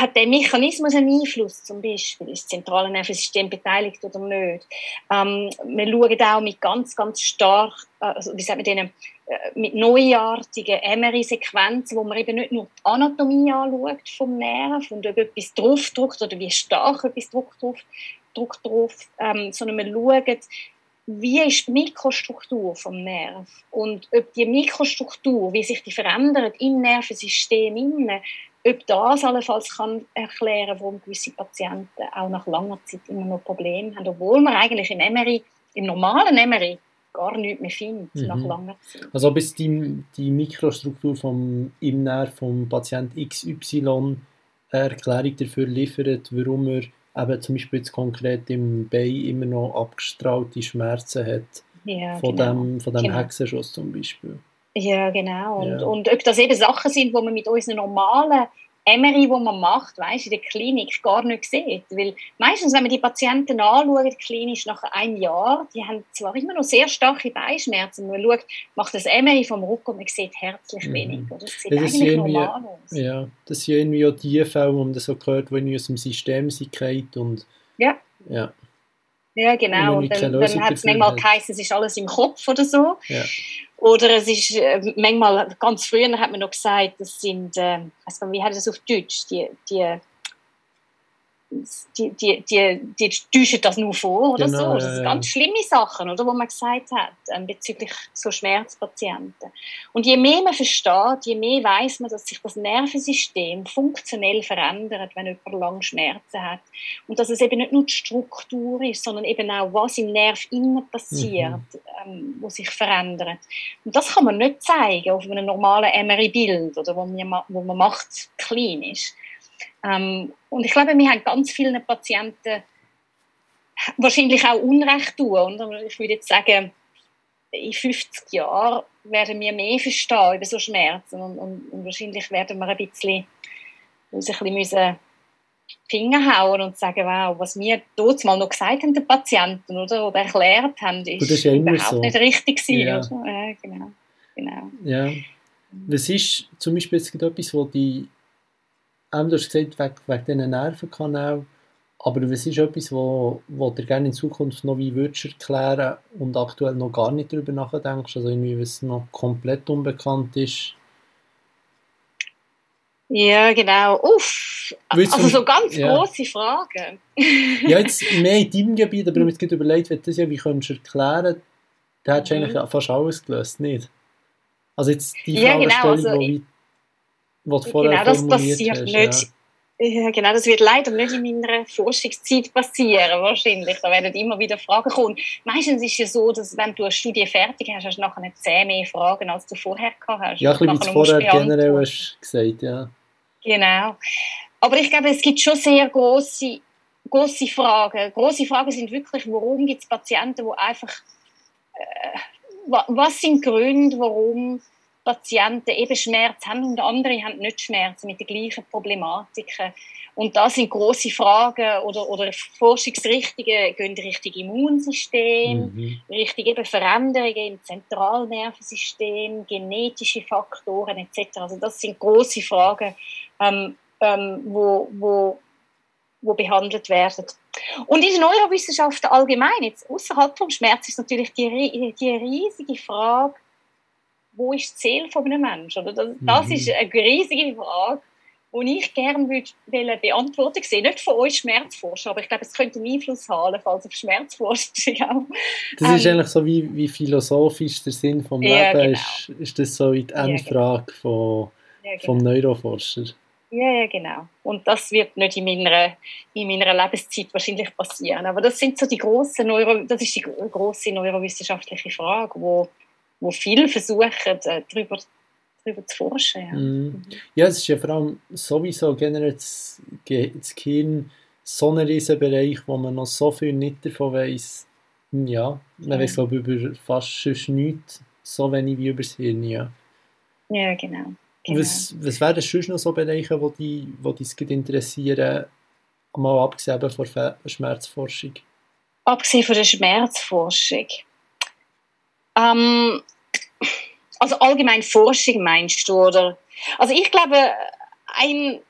[0.00, 4.66] hat der Mechanismus einen Einfluss, zum Beispiel, ist das zentrale Nervensystem beteiligt oder nicht.
[5.10, 8.92] Ähm, wir schauen auch mit ganz, ganz stark, äh, also, wie sagt man denen,
[9.26, 15.06] äh, mit neuartigen MRI-Sequenzen, wo man eben nicht nur die Anatomie anschaut vom Nerv und
[15.06, 17.78] ob etwas draufdruckt oder wie stark etwas Druck drauf,
[18.34, 20.38] Druck drauf ähm, sondern wir schauen,
[21.06, 26.80] wie ist die Mikrostruktur vom Nerv und ob die Mikrostruktur, wie sich die verändert im
[26.80, 28.20] Nervensystem innen,
[28.66, 33.96] ob das allenfalls kann erklären warum gewisse Patienten auch nach langer Zeit immer noch Probleme
[33.96, 35.42] haben, obwohl man eigentlich im MRI,
[35.74, 36.78] im normalen MRI,
[37.12, 38.26] gar nichts mehr findet mhm.
[38.26, 39.08] nach langer Zeit.
[39.12, 44.16] Also bis die, die Mikrostruktur vom, im Nerv vom Patient XY
[44.72, 46.82] eine Erklärung dafür liefert, warum er
[47.16, 52.52] eben zum Beispiel jetzt konkret im Bein immer noch abgestrahlte Schmerzen hat ja, von genau.
[52.52, 53.16] dem, von dem genau.
[53.16, 54.38] Hexenschuss zum Beispiel.
[54.74, 55.60] Ja, genau.
[55.60, 55.86] Und, ja.
[55.86, 58.46] und ob das eben Sachen sind, die man mit unseren normalen
[58.86, 61.84] MRI, die man macht, weißt, in der Klinik gar nicht sieht.
[61.90, 66.54] Weil meistens, wenn man die Patienten anschaut, klinisch nach einem Jahr, die haben zwar immer
[66.54, 70.88] noch sehr starke Beinschmerzen, man schaut, macht das MRI vom Rücken und man sieht herzlich
[70.88, 70.92] mhm.
[70.94, 71.20] wenig.
[71.28, 72.96] Das sieht das eigentlich normal aus.
[72.96, 75.96] Ja, das sind irgendwie auch die Fälle, wo man das so gehört, die aus dem
[75.96, 77.96] System sind und ja.
[78.28, 78.52] ja.
[79.34, 79.98] Ja, genau.
[79.98, 82.96] Und dann, dann hat es manchmal geheißen, es ist alles im Kopf oder so.
[83.06, 83.22] Ja.
[83.76, 88.30] Oder es ist äh, manchmal, ganz früher hat man noch gesagt, das sind, äh, also
[88.30, 89.98] wie heißt das auf Deutsch, die, die
[91.50, 94.74] die, die, die, die täuschen das nur vor oder genau, so.
[94.74, 99.50] Das sind ganz schlimme Sachen, oder, wo man gesagt hat ähm, bezüglich so Schmerzpatienten.
[99.92, 105.10] Und je mehr man versteht, je mehr weiß man, dass sich das Nervensystem funktionell verändert,
[105.14, 106.60] wenn jemand lange Schmerzen hat.
[107.08, 110.46] Und dass es eben nicht nur die Struktur ist, sondern eben auch, was im Nerv
[110.50, 111.80] innen passiert, mhm.
[112.06, 113.38] ähm, wo sich verändert.
[113.84, 117.76] Und das kann man nicht zeigen auf einem normalen MRI-Bild oder wo man, wo man
[117.76, 119.14] macht klinisch.
[119.84, 122.62] Ähm, und ich glaube, wir haben ganz vielen Patienten
[123.96, 125.60] wahrscheinlich auch Unrecht tun.
[125.60, 126.72] Und ich würde jetzt sagen,
[127.52, 132.58] in 50 Jahren werden wir mehr verstehen über so Schmerzen und, und, und wahrscheinlich werden
[132.58, 133.26] wir ein bisschen,
[134.10, 134.98] uns ein bisschen müssen
[135.88, 140.06] Finger hauen und sagen, wow, was wir dort mal noch gesagt haben, den Patienten, oder,
[140.06, 142.00] oder erklärt haben, ist, das ist ja überhaupt so.
[142.00, 142.86] nicht richtig gewesen.
[142.86, 142.98] Ja.
[142.98, 143.30] Oder?
[143.30, 143.90] Ja, genau.
[144.34, 144.70] genau.
[144.84, 145.12] Ja.
[145.72, 148.08] Was ist zum Beispiel jetzt etwas, wo die,
[149.12, 151.46] du hast gesagt, wegen, wegen diesen Nervenkanälen,
[151.98, 156.36] aber was ist etwas, wo, wo du gerne in Zukunft noch wie würdest erklären und
[156.36, 160.74] aktuell noch gar nicht darüber nachdenkst, also irgendwie, was noch komplett unbekannt ist?
[163.08, 164.00] Ja, genau.
[164.02, 165.88] Uff, du- also so ganz ja.
[165.88, 167.00] große Fragen.
[167.16, 170.16] Ja, jetzt mehr in deinem Gebiet, aber ich mir jetzt gerade überlegt, wenn du das
[170.16, 171.42] ja wie könntest erklären,
[172.04, 172.44] dann hättest du Mhm.
[172.44, 173.90] eigentlich fast alles gelöst, nicht?
[174.76, 176.42] Also jetzt die Ja, genau, Fragestellung, also
[177.44, 179.32] du vorher Genau, das passiert hast, nicht.
[179.82, 183.78] Ja, genau, das wird leider nicht in meiner Forschungszeit passieren, wahrscheinlich.
[183.80, 185.16] Da werden immer wieder Fragen kommen.
[185.44, 188.20] Meistens ist es ja so, dass wenn du eine Studie fertig hast, hast du nachher
[188.20, 190.40] nicht zehn mehr Fragen, als du vorher gehabt hast.
[190.42, 192.90] Ja, ein bisschen wie du vorher generell hast gesagt, ja.
[193.42, 193.96] Genau.
[194.60, 196.60] Aber ich glaube, es gibt schon sehr große,
[197.08, 198.12] große Fragen.
[198.12, 200.92] Große Fragen sind wirklich, warum gibt es Patienten, die einfach,
[201.72, 202.18] äh,
[202.66, 204.60] wa- was sind die Gründe, warum
[205.04, 209.72] Patienten eben Schmerz haben und andere haben nicht Schmerzen mit den gleichen Problematiken.
[210.14, 216.00] Und das sind große Fragen oder, oder Forschungsrichtungen gehen Richtung Immunsystem, Mhm.
[216.10, 221.38] richtig eben Veränderungen im Zentralnervensystem, genetische Faktoren etc.
[221.38, 222.94] Also das sind große Fragen,
[223.40, 225.38] ähm, ähm, wo, wo,
[226.20, 227.24] wo behandelt werden.
[227.86, 233.34] Und in der Neurowissenschaft allgemein, jetzt außerhalb vom Schmerz, ist natürlich die, die riesige Frage,
[234.32, 235.82] wo ist die Seele von einem Menschen?
[235.82, 236.52] Oder das, das Mhm.
[236.54, 238.00] ist eine riesige Frage,
[238.52, 240.82] die ich gerne wollen beantworten sehen.
[240.82, 244.94] Nicht von euch Schmerzforscher, aber ich glaube, es könnte einen Einfluss haben, falls auf Schmerzforschung
[245.02, 245.22] auch.
[245.78, 248.98] Das ist Ähm, eigentlich so, wie, wie philosophisch der Sinn vom Ja, Leben genau.
[248.98, 250.32] ist, ist das so in die Ja, genau.
[250.32, 251.50] Endfrage von,
[251.84, 252.04] Ja, genau.
[252.06, 253.04] vom Neuroforscher.
[253.52, 254.28] Ja, ja, genau.
[254.44, 255.96] Und das wird nicht in meiner,
[256.34, 258.24] in meiner Lebenszeit wahrscheinlich passieren.
[258.26, 262.68] Aber das sind so die grossen Neuro, das ist die gro- grosse neurowissenschaftliche Frage, wo,
[263.20, 264.98] wo viele versuchen, äh, darüber,
[265.64, 266.42] darüber zu forschen.
[266.42, 266.52] Ja.
[266.54, 267.02] Mhm.
[267.34, 271.10] Ja, es ist ja vor allem sowieso generell das, das Gehirn
[271.44, 274.66] so ein riesen Bereich, wo man noch so viel nicht davon weiss.
[275.12, 275.98] Ja, man Ja.
[275.98, 279.70] weiß glaube über fast sonst nichts, so wenig wie über das Hirn, ja.
[280.48, 281.12] ja, genau.
[281.44, 281.60] genau.
[281.60, 285.46] Was, was wären sonst noch so Bereiche, die die, wo dich interessieren,
[286.16, 288.34] mal abgesehen von der Schmerzforschung?
[289.04, 290.86] Abgesehen von der Schmerzforschung.
[292.40, 293.02] Ähm,
[294.18, 296.38] also allgemein Forschung meinst du, oder?
[296.78, 297.52] Also ich glaube,
[298.06, 298.60] ein,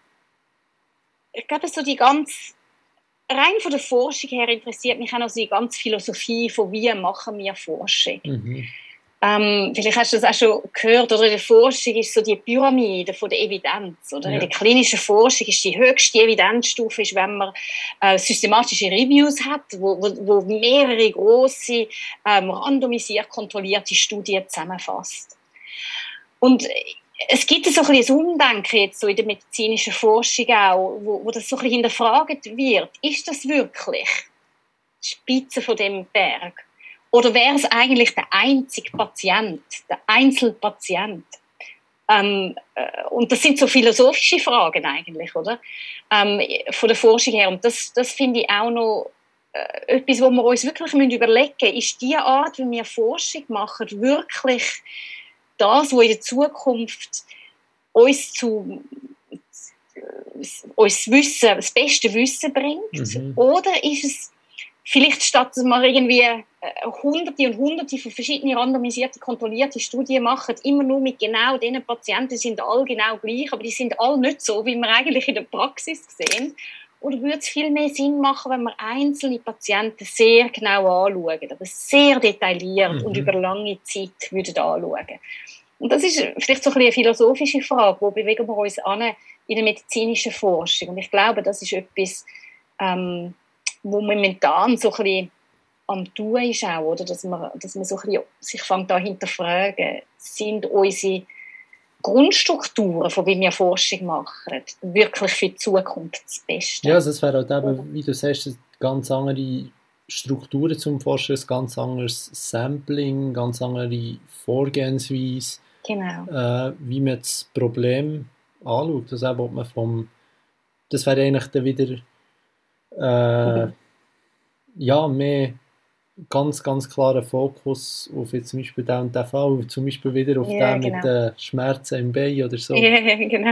[1.33, 2.55] ich glaube so die ganz,
[3.29, 6.93] rein von der Forschung her interessiert mich auch noch so die ganze Philosophie von wie
[6.95, 8.21] machen wir Forschung.
[8.25, 8.69] Mhm.
[9.23, 12.37] Ähm, vielleicht hast du das auch schon gehört, oder in der Forschung ist so die
[12.37, 14.31] Pyramide von der Evidenz, oder?
[14.31, 14.35] Ja.
[14.35, 17.53] In der klinischen Forschung ist die höchste Evidenzstufe, ist, wenn man
[18.01, 21.87] äh, systematische Reviews hat, wo, wo, wo mehrere große
[22.25, 25.37] ähm, randomisiert kontrollierte Studien zusammenfasst.
[26.39, 26.67] Und
[27.29, 31.23] es gibt so ein bisschen ein Umdenken jetzt so in der medizinischen Forschung auch, wo,
[31.25, 32.91] wo das so ein bisschen hinterfragt wird.
[33.03, 34.09] Ist das wirklich
[35.05, 36.65] die Spitze von dem Berg?
[37.11, 41.25] Oder wäre es eigentlich der einzige Patient, der Einzelpatient?
[42.09, 45.61] Ähm, äh, und das sind so philosophische Fragen eigentlich, oder?
[46.11, 46.41] Ähm,
[46.71, 47.49] von der Forschung her.
[47.49, 49.11] Und das, das finde ich auch noch
[49.53, 51.77] äh, etwas, wo wir uns wirklich müssen überlegen müssen.
[51.77, 54.83] Ist die Art, wie wir Forschung machen, wirklich
[55.57, 57.25] das, was in der Zukunft
[57.93, 58.83] uns zu
[60.75, 62.93] uns Wissen, das beste Wissen bringt?
[62.93, 63.33] Mhm.
[63.37, 64.33] Oder ist es
[64.91, 66.43] vielleicht statt dass wir irgendwie äh,
[67.03, 72.31] hunderte und hunderte von verschiedenen randomisierte, kontrollierte Studien machen, immer nur mit genau diesen Patienten,
[72.31, 75.37] die sind alle genau gleich, aber die sind alle nicht so, wie wir eigentlich in
[75.37, 76.57] der Praxis sehen.
[77.01, 81.65] Oder würde es viel mehr Sinn machen, wenn wir einzelne Patienten sehr genau anschauen, aber
[81.65, 83.07] sehr detailliert Mhm.
[83.07, 85.19] und über lange Zeit würden anschauen?
[85.79, 89.15] Und das ist vielleicht so ein bisschen eine philosophische Frage, wo bewegen wir uns an
[89.47, 90.91] in der medizinischen Forschung?
[90.91, 92.27] Und ich glaube, das ist etwas,
[92.79, 93.35] ähm,
[93.83, 95.31] wo momentan so ein bisschen
[95.87, 97.05] am tun ist auch, oder?
[97.05, 101.23] Dass man, dass man so ein bisschen sich fängt an hinterfragen, sind unsere
[102.03, 106.89] Grundstrukturen, von wie wir Forschung machen, wirklich für die Zukunft das Beste?
[106.89, 109.67] Ja, also es wäre halt eben, wie du sagst, ganz andere
[110.09, 116.25] Strukturen zum Forschen, ein ganz anderes Sampling, ganz andere Vorgehensweise, Genau.
[116.31, 118.27] äh, wie man das Problem
[118.65, 119.13] anschaut.
[119.13, 120.09] Also eben, ob man vom,
[120.91, 121.97] das wäre eigentlich dann wieder
[122.97, 123.69] äh,
[124.77, 125.53] ja, mehr
[126.29, 130.41] ganz, ganz klaren Fokus auf jetzt zum Beispiel den und den Fall, zum Beispiel wieder
[130.41, 130.97] auf Ja, den genau.
[130.97, 132.75] mit den Schmerzen im Bein oder so.
[132.75, 133.51] Ja, genau.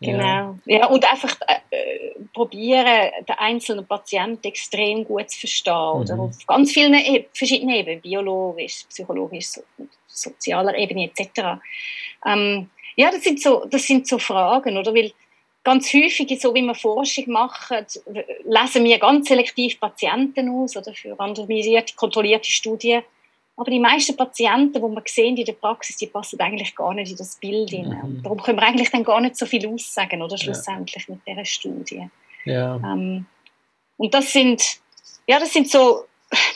[0.00, 0.12] Ja.
[0.12, 0.58] Genau.
[0.66, 5.72] Ja, und einfach äh, probieren, den einzelnen Patienten extrem gut zu verstehen.
[5.74, 6.20] Oder Mhm.
[6.20, 9.62] auf ganz vielen e verschiedenen Ebenen, biologisch, psychologisch, so,
[10.06, 11.60] sozialer Ebene etc.
[12.26, 14.94] Ähm, ja, das sind, so, das sind so Fragen, oder?
[14.94, 15.12] Weil
[15.66, 17.84] ganz häufig, so wie wir Forschung machen,
[18.44, 23.02] lesen wir ganz selektiv Patienten aus oder für randomisierte, kontrollierte Studien.
[23.56, 27.10] Aber die meisten Patienten, die wir sehen in der Praxis, die passen eigentlich gar nicht
[27.10, 28.18] in das Bild hinein.
[28.18, 28.22] Mhm.
[28.22, 32.08] Darum können wir eigentlich dann gar nicht so viel aussagen, oder schlussendlich mit dieser Studie.
[32.44, 32.76] Ja.
[32.76, 33.26] Ähm,
[33.96, 34.62] und das sind,
[35.26, 36.04] ja, das sind so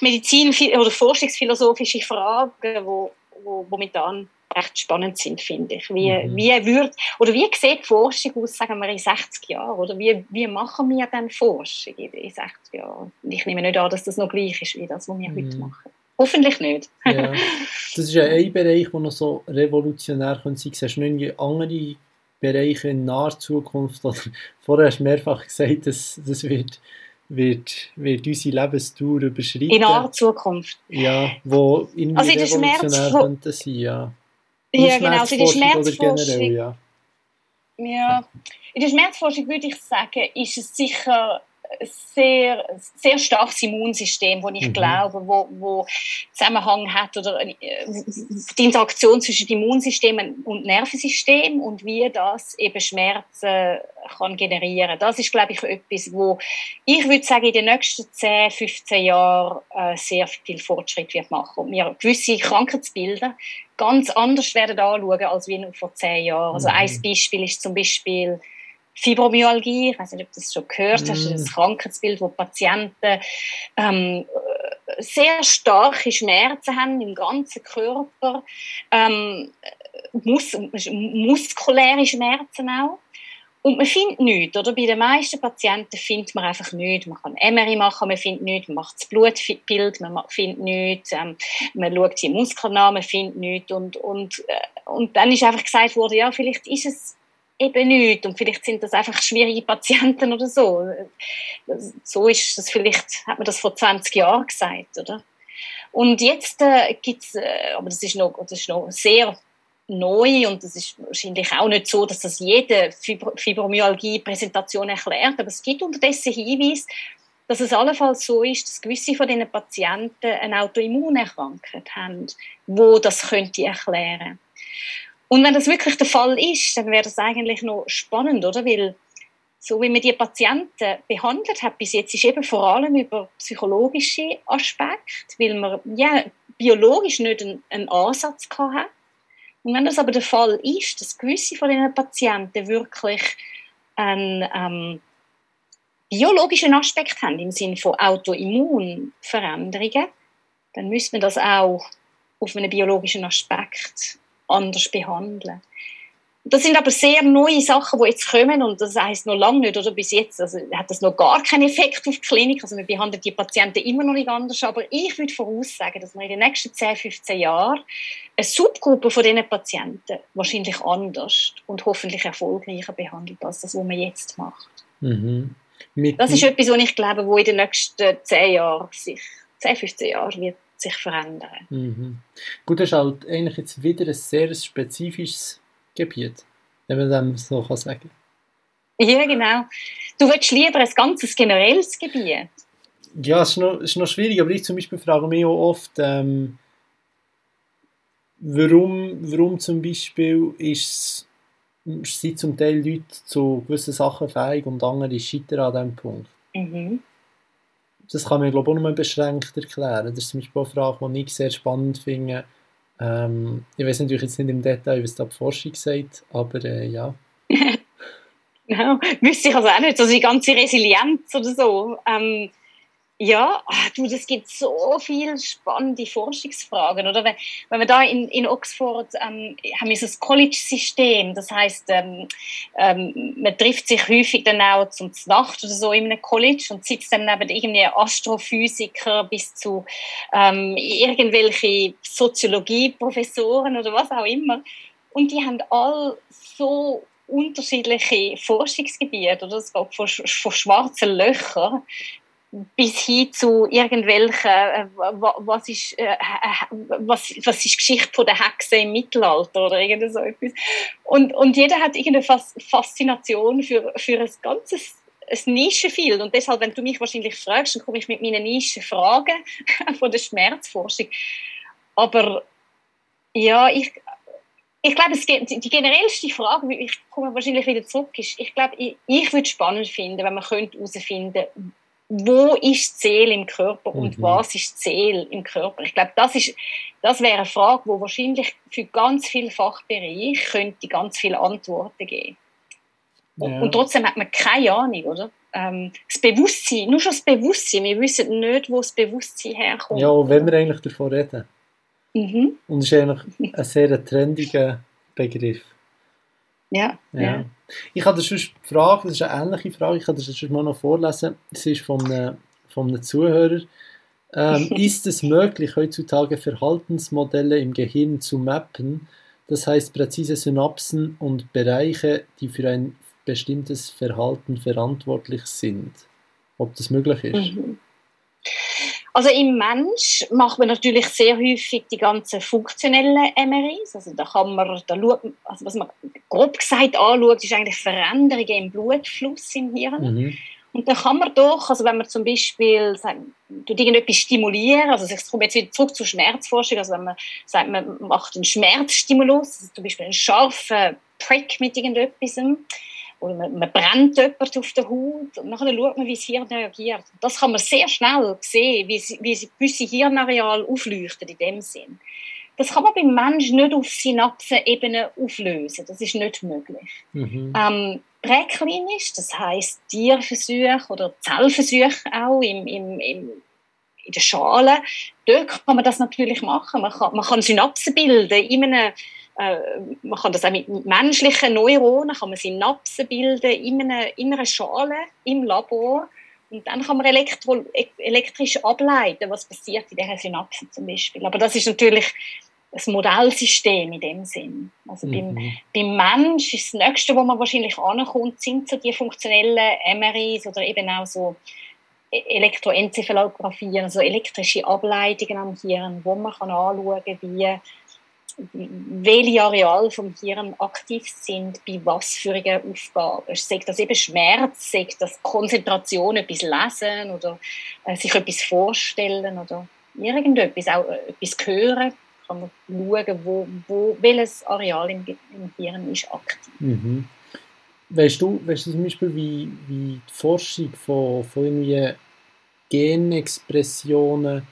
[0.00, 5.88] Medizin- oder forschungsphilosophische Fragen, die momentan recht spannend sind, finde ich.
[5.90, 6.36] Wie, Mhm.
[6.36, 9.78] wie wird, oder wie sieht die Forschung aus, sagen wir, in 60 Jahren?
[9.78, 13.12] Oder wie, wie machen wir dann Forschung in, in 60 Jahren?
[13.22, 15.36] Und ich nehme nicht an, dass das noch gleich ist, wie das, was wir Mhm.
[15.46, 15.90] heute machen.
[16.18, 16.90] Hoffentlich nicht.
[17.06, 17.32] ja.
[17.32, 20.72] Das ist ja ein Bereich, der noch so revolutionär könnte sein.
[20.74, 21.96] Siehst du irgendwie andere
[22.40, 24.04] Bereiche in naher Zukunft?
[24.04, 24.16] Oder,
[24.60, 26.80] vorher hast du mehrfach gesagt, dass das wird,
[27.28, 29.70] wird, wird unsere Lebensdauer überschreiten.
[29.70, 30.78] In naher Zukunft.
[30.88, 34.12] Ja, wo irgendwie Also in der könnte sein, ja.
[34.72, 35.20] Ja, genau.
[35.20, 36.76] Also in der Schmerzforschung ja.
[37.76, 38.24] Ja,
[38.74, 41.40] in der Schmerzforschung würde ich sagen, ist es sicher
[41.78, 42.66] ein sehr,
[42.96, 44.72] sehr starkes Immunsystem, das ich Mhm.
[44.72, 45.86] glaube, wo, wo
[46.32, 47.54] Zusammenhang hat oder äh,
[48.58, 53.78] die Interaktion zwischen dem Immunsystem und Nervensystem und wie das eben Schmerzen
[54.18, 54.98] kann generieren.
[54.98, 56.38] Das ist, glaube ich, etwas, wo
[56.84, 61.64] ich würde sagen, in den nächsten 10, 15 Jahren äh, sehr viel Fortschritt wird machen
[61.66, 63.36] und wir gewisse Krankheitsbilder
[63.80, 66.54] ganz anders werden anschauen als wie noch vor 10 Jahren.
[66.54, 66.74] Also Mhm.
[66.76, 68.38] ein Beispiel ist zum Beispiel
[68.94, 71.36] Fibromyalgie, ich weiß nicht, ob du das schon gehört hast, das ist Mhm.
[71.46, 73.20] ein Krankheitsbild, wo Patienten
[73.76, 78.42] ähm, äh, sehr starke Schmerzen haben im ganzen Körper,
[78.90, 79.50] ähm,
[80.12, 80.56] mus
[80.90, 82.98] muskuläre Schmerzen auch.
[83.62, 84.72] Und man findet nichts, oder?
[84.72, 87.06] Bei den meisten Patienten findet man einfach nichts.
[87.06, 91.12] Man kann MRI machen, man findet nichts, man macht das Blutbild, man ma- findet nichts,
[91.12, 91.36] ähm,
[91.74, 93.70] man schaut die Muskeln an, man findet nichts.
[93.70, 97.16] Und, und, äh, und dann ist einfach gesagt worden, ja, vielleicht ist es
[97.58, 100.86] eben nichts und vielleicht sind das einfach schwierige Patienten oder so.
[102.02, 105.22] So ist das vielleicht, hat man das vor 20 Jahren gesagt, oder?
[105.92, 109.36] Und jetzt äh, gibt es, äh, aber das ist, noch, das ist noch sehr
[109.90, 115.48] neu und es ist wahrscheinlich auch nicht so, dass das jede Fibro Fibromyalgie-Präsentation erklärt, aber
[115.48, 116.86] es gibt unterdessen Hinweise,
[117.48, 122.26] dass es allenfalls so ist, dass gewisse von diesen Patienten eine Autoimmunerkrankung haben,
[122.66, 124.38] wo das könnte erklären.
[125.26, 128.64] Und wenn das wirklich der Fall ist, dann wäre das eigentlich noch spannend, oder?
[128.64, 128.94] Weil
[129.58, 134.38] so wie man die Patienten behandelt hat bis jetzt, ist eben vor allem über psychologische
[134.46, 136.24] Aspekte, weil man ja
[136.56, 138.86] biologisch nicht einen, einen Ansatz gehabt hat.
[139.62, 143.36] Und wenn das aber der Fall ist, dass gewisse von diesen Patienten wirklich
[143.96, 145.02] einen ähm,
[146.08, 150.06] biologischen Aspekt haben, im Sinne von Autoimmunveränderungen,
[150.74, 151.84] dann müsste man das auch
[152.38, 155.60] auf einen biologischen Aspekt anders behandeln.
[156.50, 159.76] Das sind aber sehr neue Sachen, die jetzt kommen und das heißt noch lange nicht
[159.76, 162.62] oder bis jetzt also hat das noch gar keinen Effekt auf die Klinik.
[162.62, 166.22] Also wir behandeln die Patienten immer noch nicht anders, aber ich würde voraussagen, dass wir
[166.22, 167.80] in den nächsten 10, 15 Jahren
[168.36, 173.98] eine Subgruppe von diesen Patienten wahrscheinlich anders und hoffentlich erfolgreicher behandelt als das, was man
[173.98, 174.68] jetzt macht.
[175.00, 175.54] Mhm.
[176.16, 179.20] Das ist etwas, was ich glaube, wo in den nächsten 10 Jahren sich
[179.60, 181.66] 10, 15 Jahren wird sich verändern.
[181.68, 182.18] Mhm.
[182.64, 185.59] Gut, das ist halt eigentlich jetzt wieder ein sehr spezifisches
[186.00, 186.44] Gebiet,
[186.88, 188.10] wenn man dem so kann sagen
[188.98, 189.64] Ja, genau.
[190.18, 192.48] Du willst lieber ein ganzes generelles Gebiet.
[193.22, 195.92] Ja, es ist, noch, ist noch schwierig, aber ich zum Beispiel frage mich auch oft,
[195.98, 196.58] ähm,
[198.38, 201.26] warum, warum zum Beispiel ist,
[201.84, 206.28] sind zum Teil Leute zu gewissen Sachen fähig und andere scheitern an diesem Punkt.
[206.54, 207.02] Mhm.
[208.12, 210.06] Das kann man, glaube ich, auch nur beschränkt erklären.
[210.06, 212.44] Das ist zum Beispiel eine Frage, die ich sehr spannend finde.
[213.00, 216.86] Ähm, ich weiß natürlich jetzt nicht im Detail, was da die Forschung sagt, aber äh,
[216.86, 217.14] ja.
[218.68, 219.00] Genau.
[219.20, 221.98] Wüsste ich also auch nicht, also die ganze Resilienz oder so.
[222.06, 222.50] Ähm,
[223.22, 227.22] ja, ah, du, das gibt so viele spannende Forschungsfragen, oder?
[227.22, 227.34] Wenn,
[227.68, 232.28] wenn wir da in, in Oxford ähm, haben wir so ein College-System, das heißt, ähm,
[232.78, 236.86] ähm, man trifft sich häufig dann auch zum Nacht oder so in einem College und
[236.86, 239.84] sitzt dann neben irgendwie Astrophysiker bis zu
[240.32, 244.62] ähm, irgendwelche Soziologieprofessoren oder was auch immer.
[245.10, 249.58] Und die haben all so unterschiedliche Forschungsgebiete, oder?
[249.58, 251.82] Es geht von, von schwarzen Löchern
[252.52, 256.16] bis hin zu irgendwelchen, äh, was ist, äh,
[256.98, 260.52] was, was ist Geschichte von der Hexe im Mittelalter oder irgend so etwas.
[261.04, 264.96] Und, und jeder hat irgendeine Faszination für, für ein ganzes
[265.30, 266.20] ein Nischenfeld.
[266.20, 269.44] Und deshalb, wenn du mich wahrscheinlich fragst, dann komme ich mit meinen Nischenfragen
[269.98, 271.06] von der Schmerzforschung.
[271.94, 272.42] Aber
[273.32, 273.92] ja, ich,
[274.82, 278.96] ich glaube, es die generellste Frage, ich komme wahrscheinlich wieder zurück, ist, ich glaube, ich,
[279.06, 281.48] ich würde es spannend finden, wenn man herausfinden könnte,
[282.10, 284.22] wo ist Zähl im Körper und mhm.
[284.22, 285.84] was ist Zähl im Körper?
[285.84, 286.56] Ich glaube, das, ist,
[287.02, 292.36] das wäre eine Frage, wo wahrscheinlich für ganz viele Fachbereiche könnte ganz viele Antworten geben.
[293.36, 293.60] Ja.
[293.60, 295.30] Und trotzdem hat man keine Ahnung, oder?
[295.52, 300.00] Ähm, das Bewusstsein, nur schon das Bewusstsein, wir wissen nicht, wo das Bewusstsein herkommt.
[300.00, 301.44] Ja, wenn wir eigentlich davon reden.
[302.12, 302.58] Mhm.
[302.66, 304.80] Und es ist eigentlich ein sehr trendiger
[305.14, 305.62] Begriff.
[306.70, 307.20] Ja, ja.
[307.20, 307.44] ja.
[307.94, 310.62] Ich habe das eine Frage, das ist eine ähnliche Frage, ich kann das schon mal
[310.62, 311.36] noch vorlesen.
[311.50, 312.36] Es ist von einem,
[312.68, 313.62] von einem Zuhörer.
[314.32, 319.08] Ähm, ist es möglich, heutzutage Verhaltensmodelle im Gehirn zu mappen?
[319.48, 325.92] Das heißt, präzise Synapsen und Bereiche, die für ein bestimmtes Verhalten verantwortlich sind.
[326.56, 327.54] Ob das möglich ist?
[327.54, 327.78] Mhm.
[329.12, 333.94] Also im Mensch macht man natürlich sehr häufig die ganzen funktionellen MRIs.
[333.94, 335.88] Also da kann man, da schaut, also was man
[336.28, 340.14] grob gesagt anschaut, ist eigentlich Veränderungen im Blutfluss im Hirn.
[340.14, 340.38] Mhm.
[340.72, 343.18] Und dann kann man doch, also wenn man zum Beispiel sagt,
[343.68, 347.96] irgendetwas stimulieren, also ich komme jetzt wieder zurück zur Schmerzforschung, also wenn man sagt, man
[348.00, 352.36] macht einen Schmerzstimulus, also zum Beispiel einen scharfen Prick mit irgendetwas,
[353.20, 356.46] oder man, man brennt jemand auf der Haut und dann schaut man, wie das Hirn
[356.48, 357.04] reagiert.
[357.20, 362.00] Das kann man sehr schnell sehen, wie, wie gewisse Hirnareale aufleuchten in dem Sinn.
[362.56, 365.86] Das kann man beim Menschen nicht auf Synapsenebene auflösen.
[365.86, 366.90] Das ist nicht möglich.
[367.12, 367.52] Mhm.
[367.56, 373.30] Ähm, präklinisch, das heißt Tierversuche oder Zellversuche auch im, im, im,
[374.10, 374.82] in der Schale,
[375.26, 376.80] dort kann man das natürlich machen.
[376.80, 378.92] Man kann, man kann Synapsen bilden in einem
[379.38, 379.58] äh,
[380.02, 384.44] man kann das auch mit menschlichen Neuronen, kann man Synapsen bilden in einer, in einer
[384.44, 386.08] Schale im Labor.
[386.50, 387.64] Und dann kann man elektro,
[387.96, 391.24] elektrisch ableiten, was passiert in diesen Synapsen zum Beispiel.
[391.24, 392.12] Aber das ist natürlich
[392.72, 394.72] ein Modellsystem in dem Sinn.
[394.86, 395.34] Also mhm.
[395.34, 400.46] beim, beim Mensch ist das Nächste, wo man wahrscheinlich ankommt, sind so die funktionellen MRIs
[400.46, 401.69] oder eben auch so e-,
[402.10, 407.60] Elektroenzephalographien, also elektrische Ableitungen am Hirn, wo man kann anschauen kann, wie
[408.52, 413.34] welche Areale vom Hirn aktiv sind bei was für Aufgaben.
[413.34, 417.38] Sagt das eben Schmerz, sagt das Konzentration, etwas lesen oder
[417.84, 421.92] äh, sich etwas vorstellen oder irgendetwas, auch äh, etwas hören.
[422.26, 426.52] Kann man schauen, wo, wo, welches Areal im, im Hirn ist aktiv.
[426.60, 427.08] Mhm.
[427.90, 431.94] Weißt du, weißt du zum Beispiel, wie, wie die Forschung von, von irgendwie
[432.68, 434.42] Genexpressionen